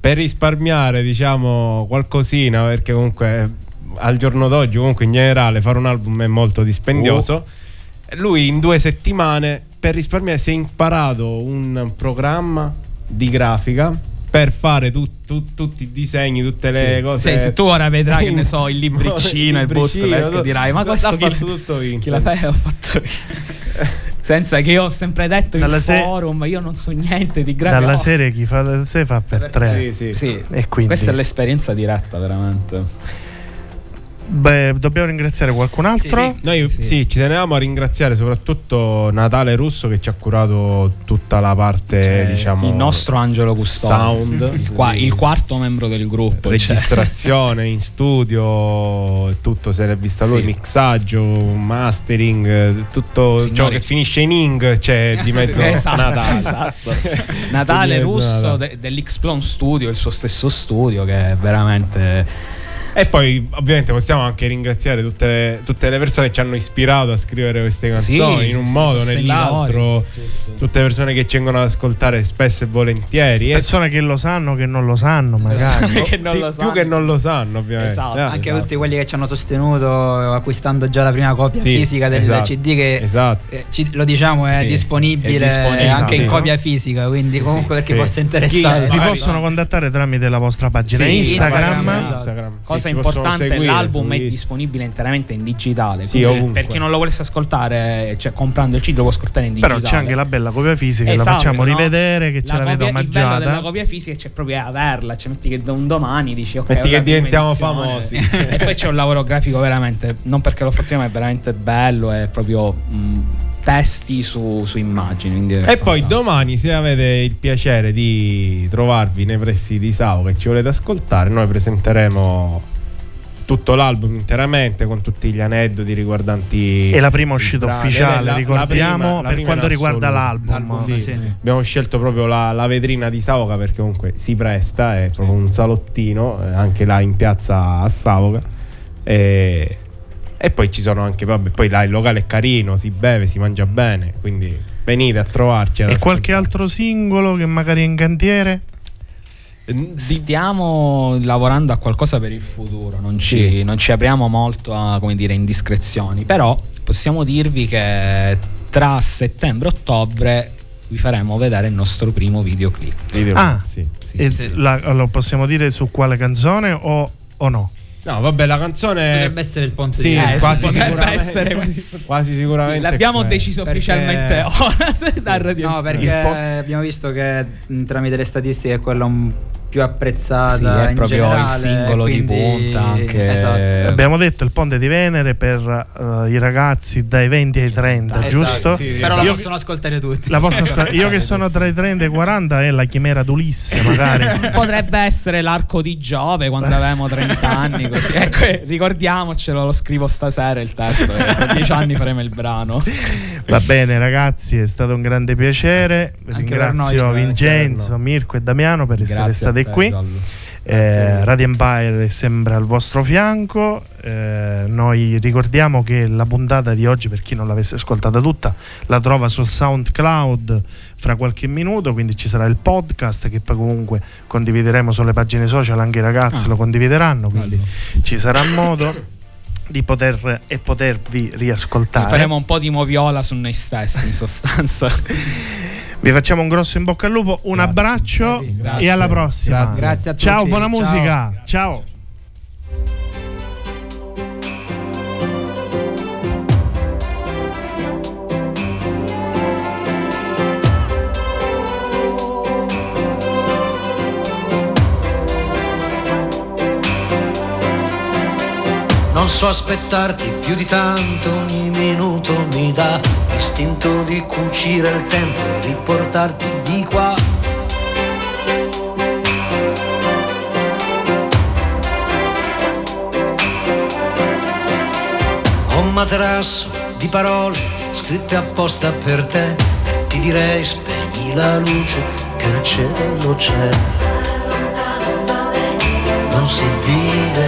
per 0.00 0.16
risparmiare, 0.16 1.02
diciamo, 1.02 1.86
qualcosina, 1.88 2.62
perché 2.64 2.92
comunque 2.92 3.42
eh, 3.42 3.48
al 3.96 4.16
giorno 4.16 4.46
d'oggi, 4.48 4.76
comunque 4.76 5.04
in 5.06 5.12
generale, 5.12 5.60
fare 5.60 5.78
un 5.78 5.86
album 5.86 6.22
è 6.22 6.26
molto 6.26 6.62
dispendioso. 6.62 7.44
Lui 8.12 8.46
in 8.46 8.60
due 8.60 8.78
settimane, 8.78 9.60
per 9.78 9.94
risparmiare, 9.94 10.38
si 10.38 10.50
è 10.50 10.52
imparato 10.54 11.42
un 11.42 11.92
programma 11.96 12.72
di 13.06 13.28
grafica 13.28 13.98
per 14.30 14.52
fare 14.52 14.90
tu- 14.90 15.06
tu- 15.26 15.54
tutti 15.54 15.82
i 15.84 15.90
disegni, 15.92 16.42
tutte 16.42 16.70
le 16.70 16.96
Sì. 16.96 17.02
cose. 17.02 17.38
Sì, 17.38 17.44
sì, 17.46 17.52
tu 17.54 17.62
ora 17.64 17.88
vedrai 17.88 18.26
che 18.26 18.30
ne 18.30 18.44
so, 18.44 18.68
il 18.68 18.76
libricino, 18.78 19.58
il 19.60 19.66
libricino, 19.66 20.06
bootleg, 20.06 20.30
tu- 20.30 20.40
dirai, 20.42 20.72
ma 20.72 20.84
questo 20.84 21.16
chi, 21.16 21.24
fatto 21.30 21.44
tutto 21.44 21.78
chi 21.98 22.08
l'ha 22.10 22.20
fa- 22.20 22.48
ho 22.48 22.52
fatto 22.52 22.98
io. 22.98 24.07
Senza 24.28 24.60
che 24.60 24.72
io 24.72 24.82
ho 24.84 24.90
sempre 24.90 25.26
detto 25.26 25.56
Dalla 25.56 25.76
in 25.76 25.80
se- 25.82 26.02
forum, 26.02 26.44
io 26.44 26.60
non 26.60 26.74
so 26.74 26.90
niente 26.90 27.42
di 27.42 27.54
grave 27.56 27.80
Dalla 27.80 27.96
serie 27.96 28.30
chi 28.30 28.44
fa 28.44 28.60
da 28.60 28.84
sé 28.84 29.06
fa 29.06 29.22
per 29.26 29.50
tre. 29.50 29.90
Sì, 29.94 30.12
sì. 30.12 30.14
Sì, 30.14 30.42
E 30.50 30.68
quindi 30.68 30.88
questa 30.92 31.12
è 31.12 31.14
l'esperienza 31.14 31.72
diretta, 31.72 32.18
veramente. 32.18 32.84
Beh, 34.30 34.74
dobbiamo 34.78 35.06
ringraziare 35.06 35.52
qualcun 35.52 35.86
altro. 35.86 36.34
Noi 36.42 36.68
Sì, 36.68 36.76
sì, 36.76 36.82
sì. 36.82 37.08
ci 37.08 37.18
tenevamo 37.18 37.54
a 37.54 37.58
ringraziare 37.58 38.14
soprattutto 38.14 39.08
Natale 39.10 39.56
Russo 39.56 39.88
che 39.88 40.00
ci 40.02 40.10
ha 40.10 40.12
curato 40.12 40.92
tutta 41.06 41.40
la 41.40 41.54
parte, 41.54 42.02
Cioè, 42.02 42.26
diciamo, 42.34 42.68
il 42.68 42.74
nostro 42.74 43.16
angelo 43.16 43.54
custode. 43.54 43.94
sound, 43.94 44.50
il, 44.54 44.72
qua- 44.72 44.92
il 44.94 45.14
quarto 45.14 45.56
membro 45.56 45.88
del 45.88 46.06
gruppo. 46.06 46.50
cioè. 46.50 46.50
registrazione 46.50 47.68
in 47.68 47.80
studio, 47.80 49.34
tutto 49.40 49.72
se 49.72 49.86
l'è 49.86 49.96
vista 49.96 50.26
lui, 50.26 50.40
Sì. 50.40 50.46
mixaggio, 50.46 51.22
mastering, 51.22 52.84
tutto 52.90 53.40
ciò 53.40 53.46
Signori. 53.46 53.76
che 53.76 53.80
finisce 53.80 54.20
in 54.20 54.30
ing 54.32 54.78
c'è 54.78 55.20
di 55.22 55.32
mezzo 55.32 55.58
esatto, 55.62 55.96
Natale. 56.02 56.38
esatto. 56.38 56.92
Natale 57.50 58.00
Russo 58.00 58.56
de- 58.58 58.76
dell'Xplone 58.78 59.40
Studio, 59.40 59.88
il 59.88 59.96
suo 59.96 60.10
stesso 60.10 60.50
studio 60.50 61.04
che 61.04 61.30
è 61.30 61.36
veramente 61.36 62.26
E 62.98 63.06
poi 63.06 63.46
ovviamente 63.52 63.92
possiamo 63.92 64.22
anche 64.22 64.48
ringraziare 64.48 65.02
tutte, 65.02 65.60
tutte 65.64 65.88
le 65.88 65.98
persone 65.98 66.26
che 66.26 66.32
ci 66.32 66.40
hanno 66.40 66.56
ispirato 66.56 67.12
a 67.12 67.16
scrivere 67.16 67.60
queste 67.60 67.90
canzoni 67.90 68.40
Sì, 68.46 68.50
in 68.50 68.56
un 68.56 68.64
sì, 68.66 68.72
modo 68.72 68.98
o 68.98 69.04
nell'altro. 69.04 70.04
Tutte 70.58 70.78
le 70.80 70.84
persone 70.86 71.14
che 71.14 71.24
ci 71.24 71.36
vengono 71.36 71.58
ad 71.58 71.66
ascoltare 71.66 72.24
spesso 72.24 72.64
e 72.64 72.66
volentieri. 72.66 73.50
E 73.50 73.52
Persone 73.52 73.88
che 73.88 74.00
lo 74.00 74.16
sanno, 74.16 74.56
che 74.56 74.66
non 74.66 74.84
lo 74.84 74.96
sanno, 74.96 75.38
magari. 75.38 75.62
Persone 75.86 76.02
che 76.10 76.16
non 76.16 76.32
sì, 76.32 76.38
lo 76.40 76.46
più 76.46 76.54
sanno. 76.56 76.72
che 76.72 76.84
non 76.84 77.04
lo 77.04 77.18
sanno, 77.20 77.58
ovviamente. 77.60 77.92
Esatto. 77.92 78.16
Eh, 78.18 78.20
Anche 78.22 78.48
esatto. 78.48 78.62
tutti 78.62 78.74
quelli 78.74 78.96
che 78.96 79.06
ci 79.06 79.14
hanno 79.14 79.26
sostenuto 79.26 79.88
acquistando 80.32 80.88
già 80.88 81.04
la 81.04 81.12
prima 81.12 81.34
copia 81.36 81.60
Sì, 81.60 81.76
fisica 81.76 82.08
del 82.08 82.22
esatto, 82.22 82.42
CD 82.52 82.74
che 82.74 82.96
esatto. 83.00 83.54
eh, 83.54 83.64
ci- 83.70 83.90
lo 83.92 84.02
diciamo 84.02 84.46
è 84.48 84.54
Sì, 84.54 84.66
disponibile, 84.66 85.36
è 85.36 85.38
disponibile, 85.46 85.88
anche 85.88 86.14
in 86.16 86.26
copia 86.26 86.56
fisica, 86.56 87.06
quindi 87.06 87.38
comunque 87.40 87.76
per 87.76 87.84
chi 87.84 87.92
sì. 87.92 87.98
possa 87.98 88.18
interessare. 88.18 88.88
Vi 88.88 88.98
possono 88.98 89.40
contattare 89.40 89.88
tramite 89.88 90.28
la 90.28 90.38
vostra 90.38 90.68
pagina 90.68 91.04
Sì, 91.04 91.18
Instagram. 91.18 91.62
Instagram, 91.76 92.04
Instagram. 92.12 92.58
Cosa 92.94 93.08
importante, 93.08 93.48
seguire 93.48 93.72
l'album 93.72 94.12
è 94.12 94.18
disponibile 94.20 94.84
interamente 94.84 95.32
in 95.32 95.44
digitale. 95.44 96.06
Sì, 96.06 96.20
per 96.52 96.66
chi 96.66 96.78
non 96.78 96.90
lo 96.90 96.98
volesse 96.98 97.22
ascoltare, 97.22 98.14
cioè 98.18 98.32
comprando 98.32 98.76
il 98.76 98.82
CD 98.82 98.96
lo 98.96 99.02
può 99.02 99.10
ascoltare 99.10 99.46
in 99.46 99.54
Però 99.54 99.74
digitale. 99.74 99.90
c'è 99.96 99.96
anche 100.02 100.14
la 100.14 100.24
bella 100.24 100.50
copia 100.50 100.76
fisica, 100.76 101.10
Esatto, 101.12 101.28
la 101.30 101.36
facciamo 101.36 101.64
no? 101.64 101.76
rivedere 101.76 102.32
che 102.32 102.42
ce 102.42 102.52
La 102.52 102.58
l'avete 102.64 102.84
copia- 102.84 103.00
Il 103.00 103.06
bello 103.08 103.24
omaggiata. 103.26 103.44
della 103.50 103.60
copia 103.60 103.84
fisica 103.86 104.16
c'è 104.16 104.28
proprio 104.30 104.64
averla, 104.64 105.16
cioè 105.16 105.32
metti 105.32 105.48
che 105.48 105.62
da 105.62 105.72
un 105.72 105.86
domani 105.86 106.34
dici 106.34 106.58
ok, 106.58 106.68
Metti 106.68 106.90
la 106.90 106.96
che 106.98 107.02
diventiamo 107.04 107.48
edizione. 107.50 107.74
famosi. 107.74 108.16
e 108.48 108.56
poi 108.64 108.74
c'è 108.74 108.88
un 108.88 108.94
lavoro 108.94 109.24
grafico 109.24 109.58
veramente, 109.58 110.16
non 110.22 110.40
perché 110.40 110.64
l'ho 110.64 110.70
fatto 110.70 110.92
io, 110.92 110.98
ma 110.98 111.06
è 111.06 111.10
veramente 111.10 111.52
bello, 111.52 112.10
è 112.10 112.28
proprio 112.28 112.72
mh, 112.72 113.20
testi 113.62 114.22
su, 114.22 114.64
su 114.64 114.78
immagini. 114.78 115.52
E 115.66 115.76
poi 115.76 116.06
domani, 116.06 116.56
se 116.56 116.72
avete 116.72 117.02
il 117.02 117.34
piacere 117.34 117.92
di 117.92 118.66
trovarvi 118.70 119.24
nei 119.26 119.36
pressi 119.36 119.78
di 119.78 119.92
Sao 119.92 120.22
che 120.22 120.36
ci 120.38 120.48
volete 120.48 120.68
ascoltare, 120.68 121.28
noi 121.30 121.46
presenteremo 121.46 122.62
tutto 123.48 123.74
l'album 123.74 124.14
interamente 124.14 124.84
con 124.84 125.00
tutti 125.00 125.32
gli 125.32 125.40
aneddoti 125.40 125.94
riguardanti 125.94 126.90
E 126.90 127.00
la 127.00 127.08
prima 127.10 127.32
uscita 127.32 127.64
brani. 127.64 127.86
ufficiale, 127.86 128.12
è 128.12 128.20
la- 128.20 128.30
la 128.32 128.36
ricordiamo, 128.36 129.04
prima- 129.06 129.22
la 129.22 129.28
per 129.34 129.42
quanto 129.44 129.66
riguarda 129.66 130.10
l'album. 130.10 130.50
L'album, 130.50 130.84
Sì, 130.84 131.00
sì. 131.00 131.32
Abbiamo 131.40 131.62
scelto 131.62 131.98
proprio 131.98 132.26
la, 132.26 132.52
la 132.52 132.66
vetrina 132.66 133.08
di 133.08 133.22
Savoca 133.22 133.56
perché 133.56 133.76
comunque 133.78 134.12
si 134.16 134.34
presta, 134.36 135.02
è 135.02 135.08
proprio 135.14 135.34
un 135.34 135.50
salottino, 135.50 136.38
eh, 136.44 136.48
anche 136.54 136.84
là 136.84 137.00
in 137.00 137.16
piazza 137.16 137.80
a 137.80 137.88
Savoca. 137.88 138.42
E, 139.02 139.76
e 140.36 140.50
poi 140.50 140.70
ci 140.70 140.82
sono 140.82 141.00
anche, 141.02 141.24
vabbè, 141.24 141.48
poi 141.48 141.70
là 141.70 141.82
il 141.84 141.90
locale 141.90 142.18
è 142.20 142.26
carino, 142.26 142.76
si 142.76 142.90
beve, 142.90 143.26
si 143.26 143.38
mangia 143.38 143.64
bene, 143.64 144.12
quindi 144.20 144.54
venite 144.84 145.20
a 145.20 145.24
trovarci. 145.24 145.84
E 145.84 145.98
qualche 145.98 146.34
altro 146.34 146.68
singolo 146.68 147.32
che 147.34 147.46
magari 147.46 147.80
è 147.80 147.84
in 147.84 147.96
cantiere? 147.96 148.60
Eh, 149.70 149.74
di- 149.74 149.92
Stiamo 149.96 151.18
lavorando 151.20 151.72
a 151.74 151.76
qualcosa 151.76 152.18
per 152.18 152.32
il 152.32 152.40
futuro, 152.40 152.98
non 153.00 153.18
ci, 153.18 153.48
Sì. 153.50 153.62
non 153.64 153.76
ci 153.76 153.92
apriamo 153.92 154.26
molto 154.28 154.74
a 154.74 154.98
come 154.98 155.14
dire, 155.14 155.34
indiscrezioni, 155.34 156.24
però 156.24 156.56
possiamo 156.84 157.22
dirvi 157.22 157.66
che 157.68 158.38
tra 158.70 158.98
settembre 159.02 159.68
e 159.68 159.72
ottobre 159.74 160.52
vi 160.88 160.96
faremo 160.96 161.36
vedere 161.36 161.66
il 161.66 161.74
nostro 161.74 162.10
primo 162.12 162.42
videoclip. 162.42 162.94
video- 163.12 163.34
Ah. 163.36 163.62
sì. 163.66 163.86
Sì, 164.06 164.16
E 164.16 164.30
sì, 164.30 164.50
la- 164.54 164.92
lo 164.94 165.06
possiamo 165.08 165.44
dire 165.44 165.70
su 165.70 165.90
quale 165.90 166.16
canzone 166.16 166.70
o, 166.72 167.10
o 167.36 167.48
no? 167.50 167.70
No, 168.04 168.20
vabbè, 168.22 168.46
la 168.46 168.56
canzone 168.58 169.12
Potrebbe 169.12 169.40
essere 169.40 169.64
il 169.66 169.72
ponte 169.72 169.98
Sì, 169.98 170.08
di 170.10 170.16
Eh, 170.16 170.38
quasi, 170.38 170.66
sì, 170.70 170.78
potrebbe 170.78 170.84
sicuramente, 170.94 171.28
essere 171.28 171.54
quasi- 171.54 171.84
quasi 172.06 172.34
sicuramente. 172.36 172.76
Sì, 172.76 172.80
l'abbiamo 172.90 173.12
quello. 173.18 173.28
deciso 173.28 173.62
Perché- 173.64 173.78
ufficialmente 173.78 174.40
ora 174.48 174.94
dal 175.22 175.38
radio. 175.40 175.68
No, 175.68 175.82
perché 175.82 176.10
abbiamo 176.10 176.82
visto 176.82 177.10
che 177.12 177.44
tramite 177.86 178.16
le 178.16 178.24
statistiche 178.24 178.74
è 178.74 178.80
quella 178.80 179.04
un- 179.04 179.30
più 179.68 179.82
apprezzata. 179.82 180.56
Sì, 180.56 180.64
è 180.64 180.88
in 180.90 180.94
proprio 180.94 181.24
il 181.24 181.30
generale, 181.30 181.58
singolo 181.58 182.04
di 182.06 182.24
quindi- 182.24 182.34
punta, 182.70 182.84
anche- 182.86 183.32
Esatto. 183.32 183.88
Abbiamo 183.88 184.16
detto 184.16 184.44
il 184.44 184.50
ponte 184.52 184.78
di 184.78 184.86
Venere 184.88 185.34
per 185.34 185.86
eh, 186.26 186.30
i 186.30 186.38
ragazzi 186.38 187.06
dai 187.06 187.28
20 187.28 187.60
ai 187.60 187.72
30, 187.72 188.14
Esatto, 188.18 188.28
giusto? 188.30 188.76
sì, 188.76 188.92
sì, 188.92 188.98
Però 188.98 189.16
la 189.16 189.22
Io- 189.22 189.32
possono 189.34 189.54
ascoltare 189.54 190.00
tutti. 190.00 190.30
la 190.30 190.40
posso 190.40 190.62
ascoltare- 190.62 190.90
io 190.92 191.08
che 191.10 191.20
sono 191.20 191.50
tra 191.50 191.66
i 191.66 191.72
30 191.74 192.04
e 192.04 192.06
i 192.06 192.10
40 192.10 192.62
è 192.62 192.70
la 192.70 192.84
chimera 192.84 193.22
d'Ulisse, 193.22 193.82
magari. 193.82 194.26
Potrebbe 194.52 194.98
essere 194.98 195.40
l'arco 195.42 195.82
di 195.82 195.98
Giove 195.98 196.48
quando 196.48 196.74
avevamo 196.74 197.08
30 197.08 197.48
anni. 197.48 197.88
Così. 197.88 198.14
Ecco, 198.14 198.44
eh, 198.44 198.62
ricordiamocelo, 198.66 199.64
lo 199.64 199.72
scrivo 199.72 200.08
stasera 200.08 200.60
il 200.60 200.72
testo. 200.74 201.14
e 201.14 201.34
Tra 201.34 201.46
10 201.52 201.72
anni 201.72 201.94
faremo 201.94 202.20
il 202.20 202.28
brano. 202.30 202.82
Va 203.46 203.60
bene, 203.60 203.98
ragazzi, 203.98 204.58
è 204.58 204.66
stato 204.66 204.94
un 204.94 205.02
grande 205.02 205.34
piacere. 205.34 206.14
Anche 206.28 206.40
Ringrazio 206.40 207.02
noi, 207.06 207.20
eh, 207.22 207.24
Vincenzo, 207.26 207.96
Mirko 207.98 208.36
e 208.36 208.40
Damiano 208.42 208.86
per 208.86 209.02
essere 209.02 209.22
Grazie 209.24 209.46
a 209.46 209.50
stati 209.50 209.57
te, 209.64 209.70
qui. 209.70 209.88
Giallo. 209.90 210.46
Eh, 210.70 211.24
Radio 211.24 211.46
Empire 211.46 212.04
è 212.04 212.08
sempre 212.08 212.52
al 212.54 212.64
vostro 212.64 213.02
fianco. 213.02 213.84
Eh, 214.02 214.64
noi 214.66 215.16
ricordiamo 215.18 215.82
che 215.82 216.06
la 216.06 216.26
puntata 216.26 216.74
di 216.74 216.84
oggi, 216.84 217.08
per 217.08 217.22
chi 217.22 217.34
non 217.34 217.46
l'avesse 217.46 217.76
ascoltata 217.76 218.20
tutta, 218.20 218.54
la 218.86 219.00
trova 219.00 219.28
sul 219.28 219.48
SoundCloud 219.48 220.62
fra 220.96 221.16
qualche 221.16 221.46
minuto. 221.46 221.94
Quindi 221.94 222.14
ci 222.16 222.28
sarà 222.28 222.44
il 222.44 222.56
podcast 222.56 223.30
che 223.30 223.40
poi 223.40 223.56
comunque 223.56 224.02
condivideremo 224.26 224.92
sulle 224.92 225.14
pagine 225.14 225.46
social. 225.46 225.80
Anche 225.80 226.00
i 226.00 226.02
ragazzi 226.02 226.44
Ah. 226.44 226.48
lo 226.48 226.56
condivideranno. 226.56 227.30
Quindi 227.30 227.56
Bello. 227.56 228.02
ci 228.02 228.18
sarà 228.18 228.42
modo 228.54 228.94
di 229.68 229.82
poter 229.82 230.40
e 230.46 230.58
potervi 230.58 231.32
riascoltare. 231.34 232.10
Faremo 232.10 232.36
un 232.36 232.44
po' 232.44 232.58
di 232.58 232.68
moviola 232.68 233.22
su 233.22 233.34
noi 233.34 233.54
stessi, 233.54 234.06
in 234.06 234.12
sostanza. 234.12 234.90
Vi 236.00 236.12
facciamo 236.12 236.42
un 236.42 236.48
grosso 236.48 236.78
in 236.78 236.84
bocca 236.84 237.06
al 237.06 237.12
lupo, 237.12 237.40
un 237.42 237.54
Grazie. 237.54 237.70
abbraccio 237.70 238.44
Grazie. 238.44 238.86
e 238.86 238.88
alla 238.90 239.08
prossima. 239.08 239.64
Grazie. 239.64 239.80
Grazie 239.80 240.10
a 240.10 240.14
tutti. 240.14 240.24
Ciao, 240.24 240.46
buona 240.46 240.68
Ciao. 240.68 240.78
musica. 240.78 241.42
Ciao. 241.44 241.84
Non 259.12 259.28
so 259.28 259.48
aspettarti 259.48 260.30
più 260.42 260.54
di 260.54 260.64
tanto, 260.64 261.30
ogni 261.30 261.70
minuto 261.70 262.32
mi 262.52 262.72
dà 262.72 263.27
l'istinto 263.38 264.02
di 264.02 264.20
cucire 264.26 264.90
il 264.90 265.06
tempo 265.06 265.38
e 265.38 265.66
riportarti 265.68 266.46
di 266.64 266.84
qua. 266.84 267.14
Ho 275.68 275.78
un 275.78 275.92
materasso 275.92 276.68
di 276.96 277.06
parole 277.06 277.56
scritte 277.92 278.34
apposta 278.34 278.90
per 278.90 279.24
te 279.26 279.54
ti 280.08 280.18
direi 280.18 280.64
spegni 280.64 281.32
la 281.34 281.58
luce 281.58 282.02
che 282.38 282.46
nel 282.48 282.62
cielo 282.64 283.36
c'è. 283.36 283.70
Non 286.32 286.48
si 286.48 286.64
vive 286.84 287.47